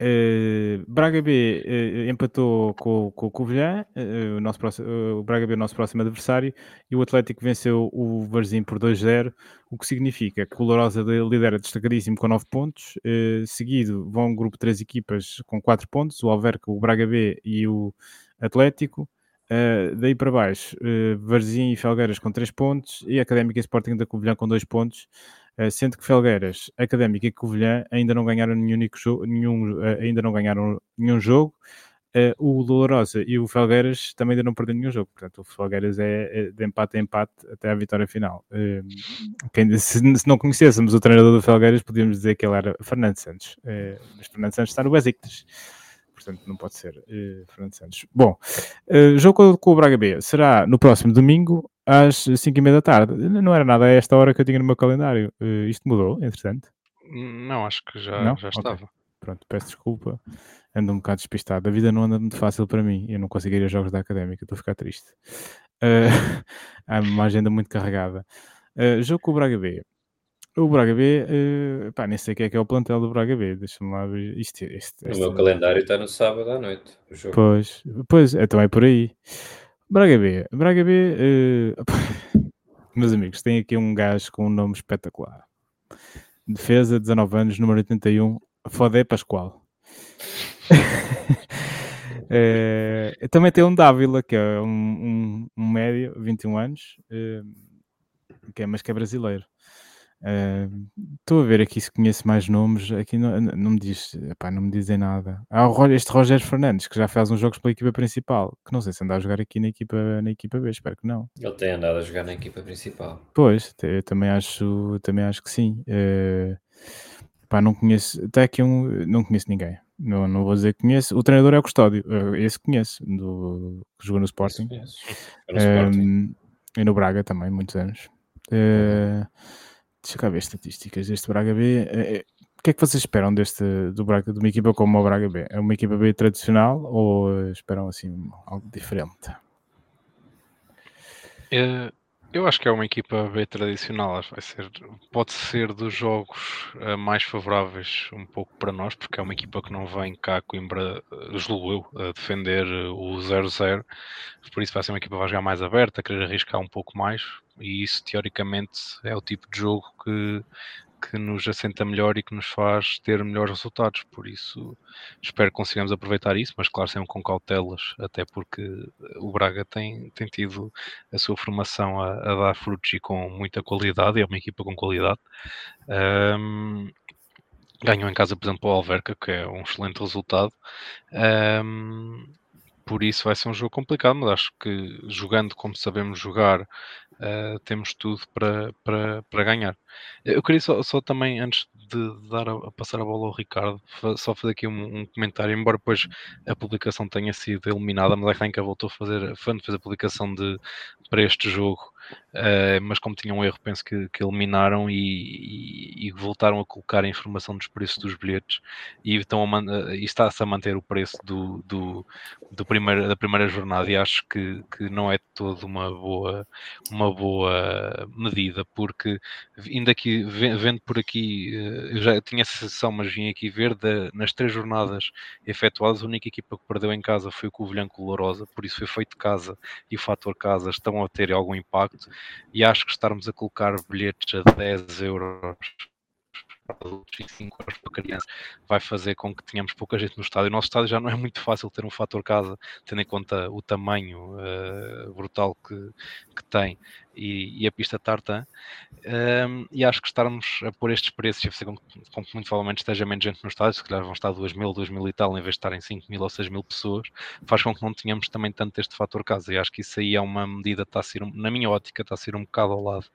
[0.00, 4.88] Uh, Braga B uh, empatou com, com o Covilhã, uh, o, nosso próximo,
[5.18, 6.54] o Braga B é o nosso próximo adversário,
[6.90, 9.30] e o Atlético venceu o Varzim por 2-0,
[9.70, 12.94] o que significa que o Lourosa lidera destacadíssimo com 9 pontos,
[13.46, 17.38] seguido vão um grupo de 3 equipas com 4 pontos, o Alverca, o Braga B
[17.44, 17.94] e o
[18.40, 19.06] Atlético,
[19.98, 20.76] daí para baixo,
[21.20, 25.06] Varzim e Felgueiras com 3 pontos, e Académica e Sporting da Covilhã com 2 pontos,
[25.68, 30.32] sendo que Felgueiras, Académica e Covilhã ainda não ganharam nenhum, jogo, nenhum, eh, ainda não
[30.32, 31.54] ganharam nenhum jogo.
[32.16, 35.96] Uh, o Dolorosa e o Felgueiras também ainda não perderam nenhum jogo, portanto o Felgueiras
[36.00, 38.44] é, é de empate a empate até à vitória final.
[38.50, 38.84] Uh,
[39.52, 43.16] quem, se, se, não conhecêssemos o treinador do Felgueiras, podíamos dizer que ele era Fernando
[43.16, 45.46] Santos, uh, mas Fernando Santos está no Besiktas,
[46.12, 47.00] portanto não pode ser
[47.46, 48.04] Fernando Santos.
[48.12, 48.36] Bom,
[49.16, 53.14] jogo com, o Braga B será no próximo domingo às 5 e meia da tarde.
[53.14, 55.32] Não era nada a esta hora que eu tinha no meu calendário.
[55.40, 56.68] Uh, isto mudou, entretanto?
[57.10, 58.36] Não, acho que já, não?
[58.36, 58.60] já okay.
[58.60, 58.88] estava.
[59.18, 60.20] Pronto, peço desculpa.
[60.74, 61.68] Ando um bocado despistado.
[61.68, 63.06] A vida não anda muito fácil para mim.
[63.08, 64.44] Eu não consigo ir a jogos da académica.
[64.44, 65.10] Estou a ficar triste.
[65.82, 66.44] Uh,
[66.86, 68.24] há uma agenda muito carregada.
[68.76, 69.82] Uh, jogo com o Braga B.
[70.56, 73.10] O Braga B, uh, pá, nem sei o que é que é o plantel do
[73.10, 73.56] Braga B.
[73.56, 74.38] Deixa-me lá ver.
[74.38, 76.96] Isto, isto, isto, o meu calendário está no sábado à noite.
[77.32, 79.10] Pois, pois, é também por aí.
[79.90, 80.46] Braga B.
[80.52, 81.16] Braga B.
[81.18, 82.50] Uh,
[82.94, 85.44] meus amigos, tem aqui um gajo com um nome espetacular.
[86.46, 88.38] Defesa, 19 anos, número 81,
[88.68, 89.66] Fodé Pascoal.
[92.30, 97.40] é, também tem um Dávila, que é um, um, um médio, 21 anos, é,
[98.54, 99.44] que é, mas que é brasileiro.
[101.20, 102.92] Estou uh, a ver aqui se conheço mais nomes.
[102.92, 105.40] Aqui não, não me diz, epá, não me dizem nada.
[105.48, 108.56] Há o, este Rogério Fernandes que já faz uns jogos pela equipa principal.
[108.64, 111.06] Que não sei se anda a jogar aqui na equipa, na equipa B, espero que
[111.06, 111.28] não.
[111.38, 113.20] Ele tem andado a jogar na equipa principal.
[113.34, 115.82] Pois, eu também acho, também acho que sim.
[115.88, 116.56] Uh,
[117.42, 119.78] epá, não conheço, até aqui um, não conheço ninguém.
[119.98, 121.16] Não, não vou dizer que conheço.
[121.16, 124.68] O treinador é o Custódio, uh, esse conheço, do, que jogou no Sporting.
[125.48, 126.34] No Sporting.
[126.76, 128.08] e no Braga também, muitos anos.
[128.52, 129.26] Uh,
[130.02, 131.86] Deixa cá ver estatísticas deste Braga B.
[131.90, 132.24] É, é,
[132.58, 135.28] o que é que vocês esperam deste, do Braga, de uma equipa como o Braga
[135.28, 135.46] B?
[135.50, 139.30] É uma equipa B tradicional ou esperam assim algo diferente?
[141.50, 141.90] É,
[142.32, 144.22] eu acho que é uma equipa B tradicional.
[144.30, 144.70] Vai ser,
[145.10, 149.60] pode ser dos jogos uh, mais favoráveis um pouco para nós, porque é uma equipa
[149.60, 153.84] que não vem cá Coimbra, uh, julgo eu, a defender o 0-0.
[154.52, 156.96] Por isso vai ser uma equipa que vai jogar mais aberta, querer arriscar um pouco
[156.96, 157.22] mais
[157.60, 160.44] e isso teoricamente é o tipo de jogo que,
[161.00, 164.02] que nos assenta melhor e que nos faz ter melhores resultados.
[164.04, 164.76] Por isso,
[165.22, 168.62] espero que consigamos aproveitar isso, mas claro, sempre com cautelas, até porque
[169.16, 170.72] o Braga tem, tem tido
[171.12, 174.74] a sua formação a, a dar frutos e com muita qualidade, é uma equipa com
[174.74, 175.20] qualidade.
[175.88, 176.90] Um,
[177.82, 180.52] ganhou em casa, por exemplo, o Alverca, que é um excelente resultado.
[181.12, 182.26] Um,
[182.90, 187.56] por isso vai ser um jogo complicado, mas acho que jogando como sabemos jogar, uh,
[187.64, 189.78] temos tudo para, para, para ganhar.
[190.24, 193.80] Eu queria só, só também, antes de dar a, passar a bola ao Ricardo,
[194.16, 196.08] só fazer aqui um, um, comentário, embora depois
[196.44, 200.58] a publicação tenha sido eliminada, mas a Renka voltou a fazer, fez a publicação de,
[201.08, 201.92] para este jogo
[202.32, 206.64] Uh, mas como tinham um erro, penso que, que eliminaram e, e, e, voltaram a
[206.64, 208.60] colocar a informação dos preços dos bilhetes
[209.04, 212.06] e, estão a e está-se a manter o preço do, do,
[212.52, 216.46] do primeiro, da primeira jornada e acho que, que não é toda uma boa,
[216.90, 219.18] uma boa medida, porque
[219.58, 223.74] ainda aqui, vendo por aqui, eh, eu já tinha a sensação, mas vim aqui ver,
[223.74, 225.10] de, nas três jornadas
[225.46, 228.76] efetuadas, a única equipa que perdeu em casa foi o Covilhã com Lourosa, por isso
[228.78, 229.58] foi feito casa
[229.90, 231.99] e o fator casa estão a ter algum impacto
[232.52, 235.56] e acho que estarmos a colocar bilhetes a 10 euros
[236.70, 238.28] adultos e 5 euros para crianças
[238.68, 240.48] vai fazer com que tenhamos pouca gente no estádio.
[240.48, 243.50] O nosso estádio já não é muito fácil ter um fator casa, tendo em conta
[243.50, 245.90] o tamanho uh, brutal que,
[246.36, 246.78] que tem
[247.14, 248.46] e, e a pista tartan.
[249.06, 252.78] Um, e acho que estarmos a pôr estes preços e com, com que muito provavelmente
[252.78, 255.32] esteja menos gente no estádio, se calhar vão estar 2 mil, 2 mil e tal,
[255.32, 257.08] em vez de estarem 5 mil ou 6 mil pessoas,
[257.46, 259.52] faz com que não tenhamos também tanto este fator casa.
[259.52, 262.14] E acho que isso aí é uma medida, está a ser, na minha ótica, está
[262.14, 263.06] a ser um bocado ao lado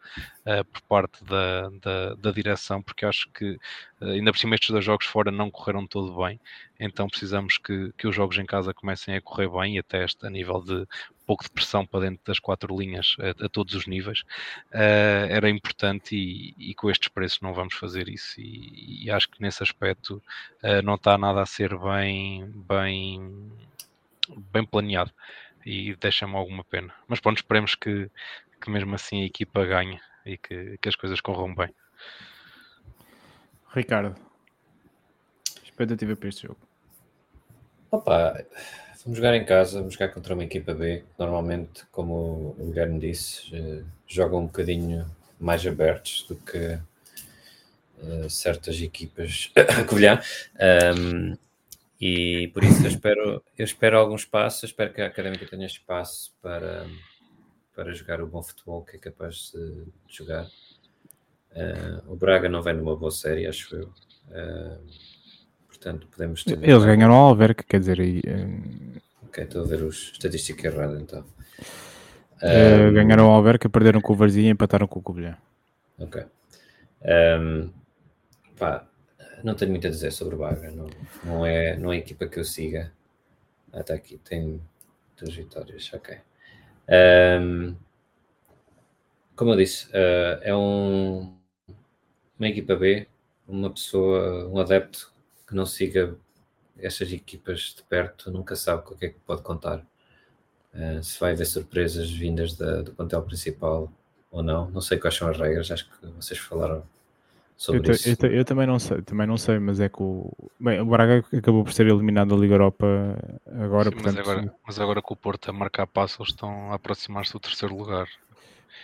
[0.46, 4.56] uh, por parte da, da, da direção, porque acho que que uh, ainda por cima
[4.56, 6.40] estes dois jogos fora não correram todo bem,
[6.80, 10.30] então precisamos que, que os jogos em casa comecem a correr bem e até a
[10.30, 10.88] nível de
[11.26, 14.22] pouco de pressão para dentro das quatro linhas a, a todos os níveis,
[14.72, 19.30] uh, era importante e, e, com estes preços não vamos fazer isso e, e acho
[19.30, 20.22] que nesse aspecto
[20.64, 23.52] uh, não está nada a ser bem, bem,
[24.52, 25.12] bem planeado
[25.66, 26.94] e deixa-me alguma pena.
[27.08, 28.10] Mas pronto, esperemos que,
[28.62, 31.74] que mesmo assim a equipa ganhe e que, que as coisas corram bem.
[33.76, 34.16] Ricardo,
[35.62, 36.58] expectativa para este jogo?
[37.92, 38.46] Opa,
[39.04, 41.04] vamos jogar em casa, vamos jogar contra uma equipa B.
[41.20, 45.06] Normalmente, como o Guilherme disse, eh, jogam um bocadinho
[45.38, 46.80] mais abertos do que
[47.98, 49.52] uh, certas equipas
[49.90, 50.22] Covilhã.
[50.98, 51.38] Um,
[52.00, 56.34] e por isso eu espero, eu espero algum espaço, espero que a Académica tenha espaço
[56.42, 56.88] para,
[57.76, 60.48] para jogar o bom futebol que é capaz de, jogar.
[61.56, 63.88] Uh, o Braga não vem numa boa série, acho eu.
[64.28, 64.80] Uh,
[65.68, 66.62] portanto, podemos ter.
[66.62, 68.00] Eles ganharam ao Alverca, quer dizer.
[68.00, 69.02] E, uh...
[69.24, 71.24] Ok, estou a ver os estatística errada então.
[72.44, 75.38] Um, ganharam ao Alverca, perderam com o Varzia e empataram com o Covilhã.
[75.98, 76.24] Ok.
[77.40, 77.70] Um,
[78.58, 78.86] pá,
[79.44, 80.72] não tenho muito a dizer sobre o Braga.
[80.72, 80.90] Não,
[81.24, 82.92] não, é, não é a equipa que eu siga.
[83.72, 84.62] Até ah, aqui tem
[85.18, 85.90] duas vitórias.
[85.94, 86.18] Ok.
[86.90, 87.76] Um,
[89.36, 91.36] como eu disse, uh, é um,
[92.38, 93.08] uma equipa B,
[93.48, 95.12] uma pessoa, um adepto
[95.48, 96.16] que não siga
[96.78, 99.86] estas equipas de perto, nunca sabe com o que é que pode contar.
[100.74, 103.92] Uh, se vai haver surpresas vindas da, do plantel principal
[104.30, 104.70] ou não.
[104.72, 106.84] Não sei quais são as regras, acho que vocês falaram
[107.56, 108.10] sobre eu, isso.
[108.26, 110.30] Eu, eu, também não sei, também não sei, mas é que o,
[110.60, 112.86] bem, o Braga acabou por ser eliminado da Liga Europa
[113.46, 116.76] agora, Sim, portanto, mas agora, mas agora com o Porto a marcar passos estão a
[116.76, 118.08] aproximar-se do terceiro lugar.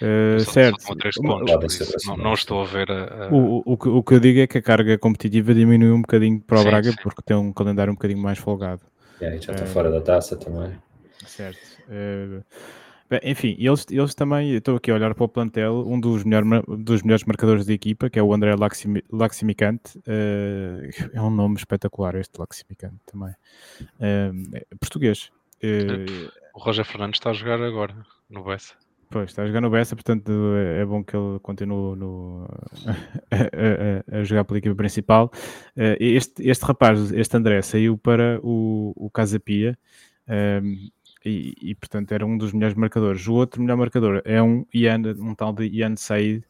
[0.01, 0.81] Uh, só, certo.
[0.81, 3.29] Só três pontos, não, não, estou a ver a, a...
[3.29, 6.59] O, o, o, que eu digo é que a carga competitiva diminui um bocadinho para
[6.59, 6.97] o sim, Braga sim.
[7.03, 8.81] porque tem um calendário um bocadinho mais folgado.
[9.21, 10.71] Yeah, já está uh, fora da taça também.
[11.25, 11.59] Certo.
[11.87, 12.43] Uh,
[13.11, 16.45] Bem, enfim, eles, eles também, estou aqui a olhar para o plantel, um dos, melhor,
[16.65, 18.55] dos melhores marcadores da equipa, que é o André
[19.11, 25.29] Laximicante, uh, é um nome espetacular este Laximicante também, uh, é português.
[25.61, 27.93] Uh, o Roger Fernandes está a jogar agora
[28.29, 28.75] no Bessa.
[29.11, 32.47] Pois, está a jogar no Bessa, portanto é, é bom que ele continue no,
[33.29, 35.29] a, a, a, jogar pela equipa principal.
[35.75, 39.77] este, este rapaz, este André, saiu para o, o Casa Pia,
[41.25, 43.27] e, e, portanto era um dos melhores marcadores.
[43.27, 46.43] O outro melhor marcador é um Ian, um tal de Ian Said,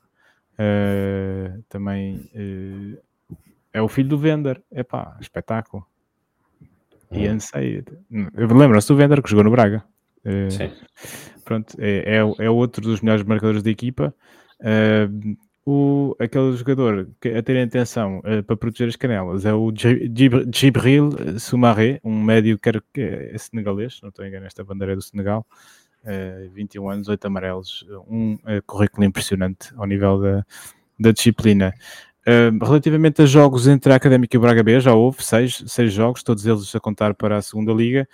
[0.53, 3.35] uh, também uh,
[3.73, 4.63] é o filho do Vender.
[4.71, 5.85] Epá, espetáculo.
[7.11, 7.17] Hum.
[7.17, 7.85] Ian Said.
[8.09, 9.83] Lembram-se do Vender que jogou no Braga?
[10.25, 10.71] Uh, Sim.
[11.43, 14.13] Pronto, é, é, é, outro dos melhores marcadores da equipa.
[14.59, 19.71] Uh, o, aquele jogador que, a ter atenção uh, para proteger as canelas é o
[20.51, 25.01] Gibril Soumaré, um médio que é senegalês, não estou a enganar, esta bandeira é do
[25.01, 25.45] Senegal,
[26.03, 30.45] uh, 21 anos, 8 amarelos, um currículo impressionante ao nível da,
[30.99, 31.73] da disciplina.
[32.21, 35.91] Uh, relativamente a jogos entre a Académica e o Braga B, já houve seis, seis
[35.91, 38.07] jogos, todos eles a contar para a segunda liga.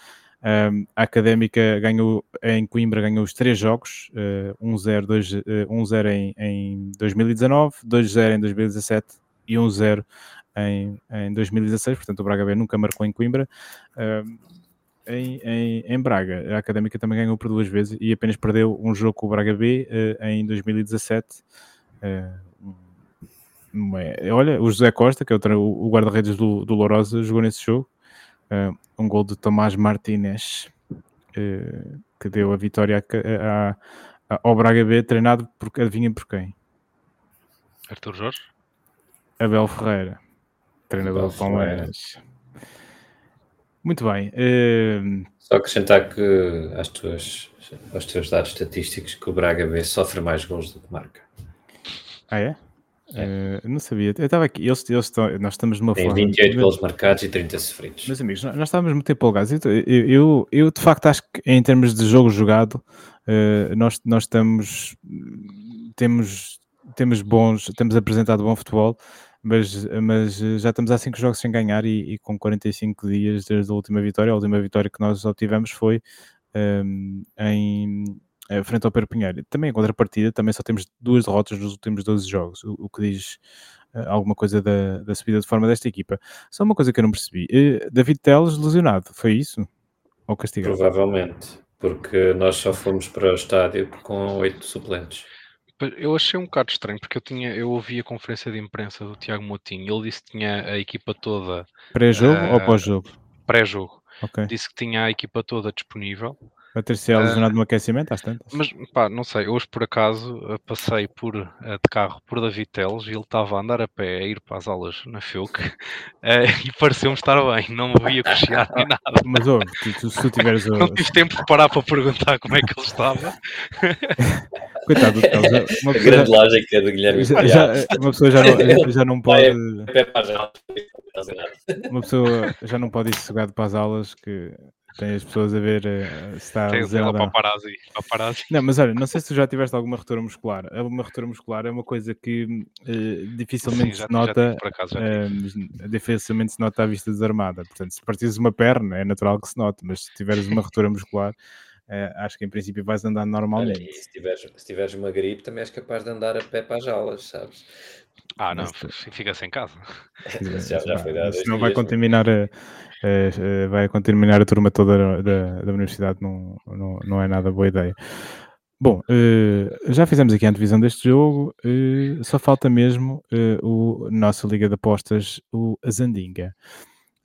[0.95, 7.75] A Académica ganhou em Coimbra ganhou os três jogos, uh, 1-0 uh, em, em 2019,
[7.85, 9.07] 2-0 em 2017
[9.47, 10.05] e 1-0
[10.55, 11.97] em, em 2016.
[11.97, 13.49] Portanto, o Braga B nunca marcou em Coimbra.
[15.07, 18.93] Em, em, em, Braga, a Académica também ganhou por duas vezes e apenas perdeu um
[18.93, 21.25] jogo com o Braga B uh, em 2017.
[22.63, 22.73] Uh,
[24.31, 27.89] olha, o José Costa, que é o, guarda-redes do, do Lourosa, jogou nesse jogo
[28.97, 34.83] um gol de Tomás Martínez, uh, que deu a vitória a, a, a, ao Braga
[34.83, 36.55] B, treinado por, adivinha por quem?
[37.89, 38.41] Arthur Jorge?
[39.39, 40.19] Abel Ferreira,
[40.89, 42.19] treinador do Palmeiras.
[43.83, 44.29] Muito bem.
[44.29, 47.49] Uh, Só acrescentar que às tuas,
[47.93, 51.21] aos teus dados estatísticos que o Braga B sofre mais gols do que marca.
[52.29, 52.55] Ah, é?
[53.13, 53.61] É.
[53.63, 54.13] Uh, não sabia.
[54.17, 56.25] Eu estava aqui, eles, eles estão, nós estamos numa Tem forma.
[56.25, 58.07] 28 gols marcados e 30 sofridos.
[58.07, 59.51] Meus amigos, nós, nós estávamos muito empolgados.
[59.51, 62.75] Eu, eu, eu, eu, de facto acho que em termos de jogo jogado,
[63.27, 64.95] uh, nós, nós estamos
[65.97, 66.59] temos,
[66.95, 68.97] temos bons, temos apresentado bom futebol,
[69.41, 73.71] mas, mas já estamos há 5 jogos sem ganhar e, e, com 45 dias desde
[73.71, 74.31] a última vitória.
[74.31, 76.01] A última vitória que nós obtivemos foi
[76.55, 78.03] um, eh, em
[78.51, 79.43] uh, frente ao Pedro Pinheiro.
[79.49, 83.01] Também em contrapartida, também só temos duas derrotas nos últimos 12 jogos, o, o que
[83.01, 83.39] diz
[83.93, 86.19] uh, alguma coisa da, da, subida de forma desta equipa.
[86.49, 89.67] Só uma coisa que eu não percebi: uh, David Teles lesionado, foi isso?
[90.27, 90.75] Ou castigado?
[90.75, 95.25] Provavelmente, porque nós só fomos para o estádio com oito suplentes.
[95.95, 99.15] Eu achei um bocado estranho porque eu tinha, eu ouvi a conferência de imprensa do
[99.15, 99.93] Tiago Moutinho.
[99.93, 103.07] Ele disse que tinha a equipa toda Pré-jogo ou pós-jogo?
[103.45, 104.03] pré-jogo.
[104.21, 104.45] Ok.
[104.47, 106.35] Disse que tinha a equipa toda disponível.
[106.77, 108.53] Vai ter sido lesionado no aquecimento às tantas?
[108.53, 112.67] Mas pá, não sei, hoje por acaso eh, passei por eh, de carro por David
[112.71, 115.57] Teles e ele estava a andar a pé a ir para as aulas na FEUC
[116.21, 119.21] eh, e pareceu-me estar bem, não me via cochear nem nada.
[119.25, 120.67] Mas ouve, tu, tu- se tu tiveres.
[120.67, 123.33] Não tive tempo de parar para perguntar como é que ele estava.
[124.85, 128.29] Coitado do Teles, uma A pessoa grande já, lógica do Guilherme já- já- uma pessoa
[128.29, 129.47] já não, já não pode.
[129.47, 130.51] A.
[131.89, 134.53] Uma pessoa já não pode ir sossegado para as aulas que
[134.97, 137.31] tem as pessoas a ver eh, se está Tem o lesionado ou não.
[137.31, 137.75] paparazzi.
[137.93, 138.43] paparazzi.
[138.51, 140.65] Não, mas olha, não sei se tu já tiveste alguma ruptura muscular.
[140.73, 144.55] Uma ruptura muscular é uma coisa que eh, dificilmente Sim, já, se nota.
[144.63, 145.27] acaso eh,
[145.87, 147.63] dificilmente se nota à vista desarmada.
[147.63, 150.89] Portanto, se partires uma perna, é natural que se note, mas se tiveres uma ruptura
[150.89, 151.33] muscular,
[151.89, 153.91] eh, acho que em princípio vais andar normalmente.
[153.93, 156.87] se tiveres, se tiveres uma gripe, também és capaz de andar a pé para as
[156.87, 157.65] aulas, sabes?
[158.37, 159.73] Ah, não, Mas tu- f- fica-se em casa.
[160.69, 161.29] Já, já foi dado.
[161.33, 162.47] Isso não vai contaminar a, a-
[163.65, 167.67] a- vai contaminar a turma toda da, da universidade, não, não, não é nada boa
[167.67, 167.93] ideia.
[168.79, 174.07] Bom, eh, já fizemos aqui a antevisão deste jogo, eh, só falta mesmo eh, o
[174.11, 176.53] nossa Liga de Apostas, o Zandinga.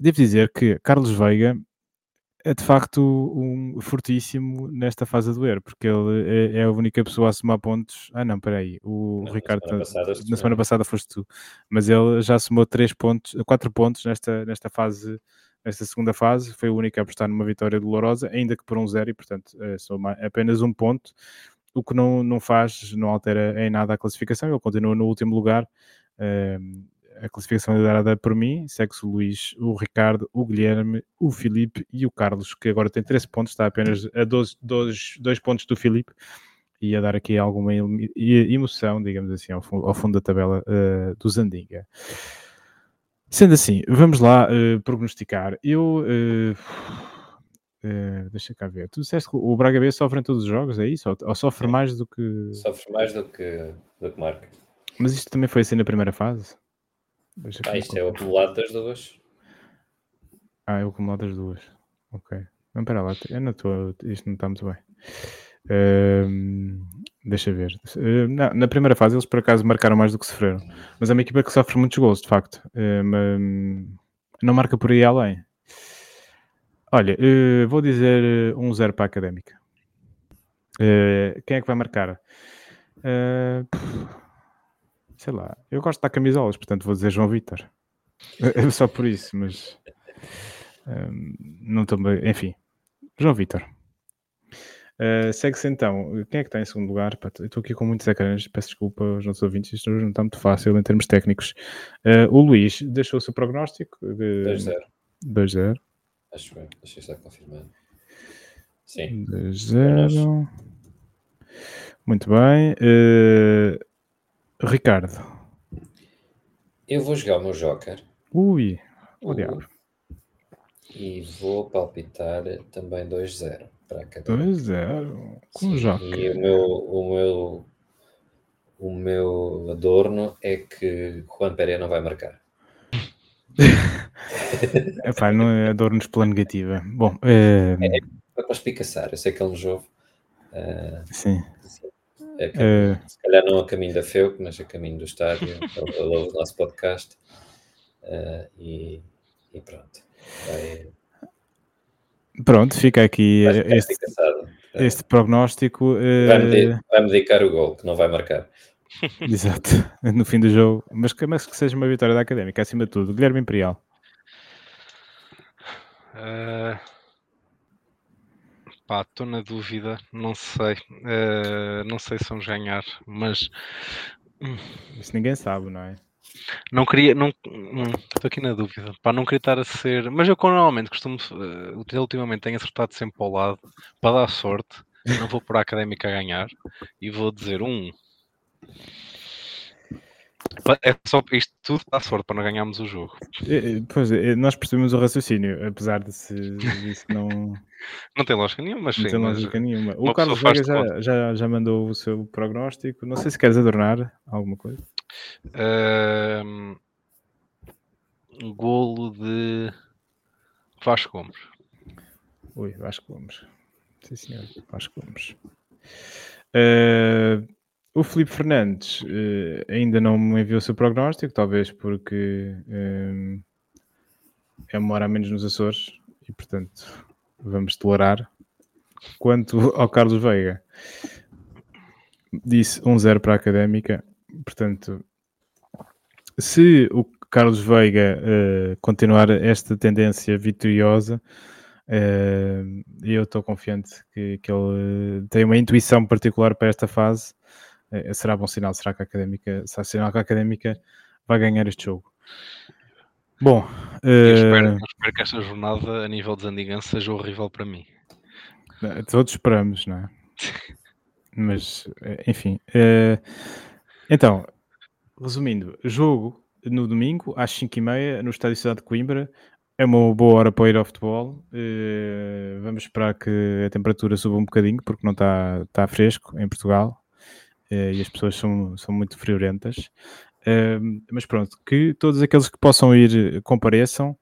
[0.00, 1.54] Devo dizer que Carlos Veiga
[2.44, 3.00] é de facto
[3.36, 7.58] um fortíssimo nesta fase do Euro, porque ele é, é a única pessoa a somar
[7.58, 8.10] pontos.
[8.14, 11.26] Ah, não, peraí, o Não, na Ricardo semana passada na semana passada foste tu,
[11.70, 15.20] mas ele já somou 3 pontos, 4 pontos nesta, nesta fase,
[15.64, 18.86] nesta segunda fase, foi o único a apostar numa vitória dolorosa, ainda que por um
[18.86, 21.12] zero, e portanto eh, soma apenas um ponto,
[21.74, 25.34] o que não, não faz, não altera em nada a classificação, ele continua no último
[25.34, 25.66] lugar.
[26.18, 26.58] eh,
[27.22, 31.86] a classificação é liderada por mim, segue-se o Luís, o Ricardo, o Guilherme, o Filipe
[31.92, 35.64] e o Carlos, que agora tem 13 pontos, está apenas a 12, 12, 2 pontos
[35.64, 36.12] do Filipe,
[36.80, 40.62] e a dar aqui alguma emo- emoção, digamos assim, ao fundo, ao fundo da tabela
[40.66, 41.86] eh, do Zandinga.
[43.30, 45.56] Sendo assim, vamos lá eh, prognosticar.
[45.62, 46.04] Eu.
[46.06, 46.54] eh,
[47.84, 48.88] eh, deixa cá ver.
[48.88, 51.08] Tu disseste que o Braga B sofre em todos os jogos, é isso?
[51.08, 51.72] Ou, ou sofre Sim.
[51.72, 52.50] mais do que.
[52.54, 54.48] Sofre mais do que, do que marca.
[54.98, 56.56] Mas isto também foi assim na primeira fase?
[57.66, 59.20] Ah, isto é o acumulado das duas.
[60.66, 61.60] Ah, é o acumulado das duas.
[62.12, 62.38] Ok.
[62.74, 63.94] Não, espera lá, eu não estou.
[64.04, 64.76] Isto não está muito bem.
[67.24, 67.72] Deixa ver.
[67.96, 70.60] Eh, na, na primeira fase eles por acaso marcaram mais do que sofreram.
[70.98, 72.62] Mas é uma equipa que sofre muitos gols, de facto.
[73.04, 73.40] Mas,
[74.42, 75.42] não marca por aí além.
[76.90, 79.58] Olha, eh, vou dizer eh, 1-0 para a académica.
[81.46, 82.18] Quem é que vai marcar?
[83.70, 84.21] Pff,
[85.22, 87.64] sei lá, eu gosto de dar camisolas, portanto vou dizer João Vitor.
[88.54, 89.78] É só por isso, mas
[90.86, 92.54] hum, não também, enfim,
[93.18, 93.64] João Vitor.
[95.00, 96.24] Uh, Segue-se então.
[96.30, 97.18] Quem é que está em segundo lugar?
[97.40, 100.22] Eu estou aqui com muitos ecrãs, peço desculpa aos nossos ouvintes, isto hoje não está
[100.22, 101.54] muito fácil em termos técnicos.
[102.04, 104.74] Uh, o Luís deixou o seu prognóstico de 2-0.
[105.26, 105.76] 2-0.
[106.32, 106.68] Acho eu.
[106.80, 107.64] Deixa eu só confirmar.
[108.86, 109.24] Sim.
[109.26, 110.48] 2-0.
[112.06, 112.72] Muito bem.
[112.74, 113.91] Uh,
[114.66, 115.18] Ricardo.
[116.88, 118.02] Eu vou jogar o meu Joker
[118.32, 118.78] Ui,
[119.20, 119.34] o Uh.
[119.34, 119.64] diabo.
[120.94, 124.46] e vou palpitar também 2-0 para a academia.
[124.46, 125.40] 2-0.
[125.54, 126.04] Com Sim, o Joca.
[126.04, 127.66] E o meu, o meu,
[128.78, 132.40] o meu adorno é que Juan Pereira não vai marcar.
[135.04, 136.82] Epá, não é dor-nos pela negativa.
[136.84, 137.76] Bom, eh,
[138.34, 139.86] Foi para espicaçar, eu sei que ele nos ouve.
[140.52, 141.42] Ah, sim.
[142.44, 145.48] É que- Eh, se calhar não a caminho da FEUC, mas a caminho do estádio.
[145.76, 147.16] ele, ouve o nosso podcast.
[148.04, 149.00] Ah, e,
[149.54, 150.00] e pronto.
[150.46, 150.88] Vai,
[152.44, 153.94] pronto, fica aqui vai eh, este.
[154.74, 155.96] Ah, este prognóstico.
[156.00, 158.48] eh, vai-me de- vai-me dedicar o gol, que não vai marcar.
[159.20, 159.70] Exato,
[160.02, 160.84] no fim do jogo.
[160.92, 163.14] Mas que, mas que seja uma vitória da académica, acima de tudo.
[163.14, 163.82] Guilherme Imperial.
[166.14, 166.78] Ah,
[168.92, 170.76] pá, estou na dúvida, não sei.
[171.06, 173.48] Ah, não sei se vamos ganhar, mas
[174.38, 174.56] hum,
[175.00, 175.96] Isso ninguém sabe, não é?
[176.70, 177.14] não queria.
[177.14, 177.84] não hum,
[178.14, 178.92] Estou aqui na dúvida.
[179.02, 180.10] Pá, não queria estar a ser.
[180.10, 181.16] Mas eu normalmente costumo.
[181.32, 183.58] ah, ultimamente tenho acertado sempre ao lado
[183.98, 184.82] para dar sorte.
[185.18, 186.48] Não vou por a académica a ganhar
[187.00, 187.90] e vou dizer um.
[190.84, 193.16] É só isto tudo para a sorte para não ganharmos o jogo.
[193.48, 197.54] Eh, Pois, eh, nós percebemos o raciocínio, apesar de se disso não,
[198.16, 199.10] Não tem lógica nenhuma, mas não sim.
[199.10, 199.94] ter mas, lógica nenhuma.
[199.98, 203.06] O Carlos de já, já, já mandou o seu prognóstico.
[203.06, 204.82] Não sei se queres adornar alguma coisa.
[208.42, 209.72] Um golo de
[210.84, 211.36] Vasco Gomes.
[212.56, 213.44] Ui, Vasco Gomes.
[214.02, 214.44] Sim, senhor.
[214.70, 215.36] Vasco Gomes.
[216.54, 217.42] Eh,
[217.94, 223.38] o Felipe Fernandes eh, ainda não me enviou o seu prognóstico, talvez porque eh,
[224.72, 225.92] é uma hora a menos nos Açores
[226.28, 227.06] e, portanto,
[227.42, 228.28] vamos tolerar.
[229.18, 230.62] Quanto ao Carlos Veiga,
[232.32, 234.04] disse 1-0 para a Académica,
[234.44, 235.04] portanto,
[236.38, 241.20] se o Carlos Veiga eh, continuar esta tendência vitoriosa,
[241.88, 242.62] eh,
[243.02, 247.34] eu estou confiante que, que ele tem uma intuição particular para esta fase.
[248.14, 250.80] Será bom sinal, será que a Académica, será sinal que a Académica
[251.28, 252.10] vai ganhar este jogo.
[253.42, 253.66] Bom,
[254.04, 257.64] Eu espero, eh, eu espero que esta jornada, a nível de Zandigan, seja horrível para
[257.64, 257.84] mim.
[259.08, 260.08] todos esperamos, não é?
[261.36, 262.60] Mas, eh, enfim.
[262.72, 263.18] eh,
[264.08, 264.46] então,
[265.20, 269.28] resumindo, jogo no domingo às 5h30 no Estádio Cidade de Coimbra.
[269.76, 271.44] É uma boa hora para ir ao futebol.
[272.62, 277.02] vamos esperar que a temperatura suba um bocadinho, porque não está está fresco em Portugal
[277.68, 279.90] e as pessoas são, são muito friorentas.
[281.10, 284.16] Mas pronto, que todos aqueles que possam ir eh, compareçam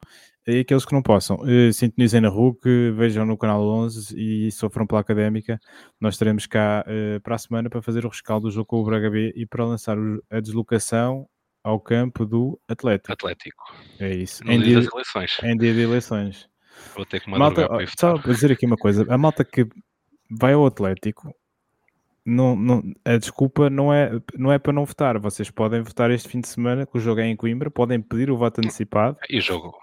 [0.46, 4.86] e aqueles que não possam, eh, sintonizem na RUC, vejam no canal 11 e sofram
[4.86, 5.60] pela académica.
[6.00, 8.84] Nós estaremos cá eh, para a semana para fazer o rescaldo do jogo com o
[8.84, 9.96] Braga B e para lançar
[10.30, 11.26] a deslocação
[11.62, 13.12] ao campo do Atlético.
[13.12, 13.64] Atlético.
[13.98, 14.42] É isso.
[14.44, 14.80] Em dia
[15.42, 16.48] em dia de eleições.
[16.96, 19.66] Vou ter que Malta, para só para dizer aqui uma coisa: a malta que
[20.30, 21.34] vai ao Atlético,
[22.24, 25.18] não, não, a desculpa não é, não é para não votar.
[25.18, 28.30] Vocês podem votar este fim de semana, que o jogo é em Coimbra, podem pedir
[28.30, 29.74] o voto antecipado E o jogo?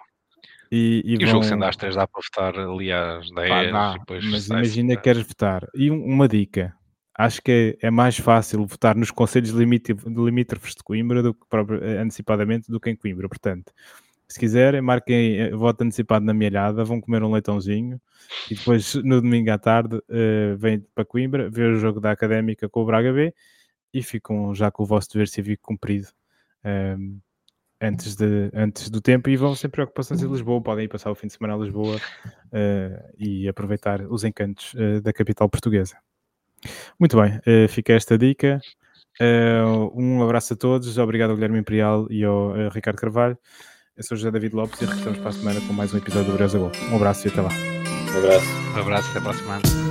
[0.71, 3.49] e, e E, o jogo vão- sendo às 3 dá para votar ali às 10
[3.49, 5.67] Pá, dá, depois mas imagina que queres votar.
[5.73, 6.73] E um- uma dica:
[7.17, 11.45] acho que é, é mais fácil votar nos conselhos limítrofes de Coimbra do que
[12.01, 13.27] antecipadamente do que em Coimbra.
[13.27, 13.71] Portanto,
[14.27, 17.99] se quiserem, marquem eh, voto antecipado na mielhada, vão comer um leitãozinho
[18.51, 22.67] e depois no domingo à tarde eh, vêm para Coimbra ver o jogo da Académica
[22.69, 23.33] com o Braga B
[23.93, 26.07] e ficam já com o vosso dever cívico cumprido.
[26.63, 27.19] ehm,
[27.81, 31.15] antes, de, antes do tempo e vão sem preocupações em Lisboa, podem ir passar o
[31.15, 31.99] fim de semana a Lisboa
[32.51, 35.97] eh, e aproveitar os encantos eh, da capital portuguesa.
[36.99, 38.59] Muito bem, eh, fica esta dica.
[39.95, 43.37] Um abraço a todos, obrigado ao Guilherme Imperial e ao Ricardo Carvalho.
[43.97, 46.37] Eu sou José David Lopes e regressamos para a semana com mais um episódio do
[46.37, 46.71] Breza Gol.
[46.91, 47.49] Um abraço e até lá.
[47.49, 48.45] Um abraço.
[48.75, 49.86] Um abraço, até para a semana.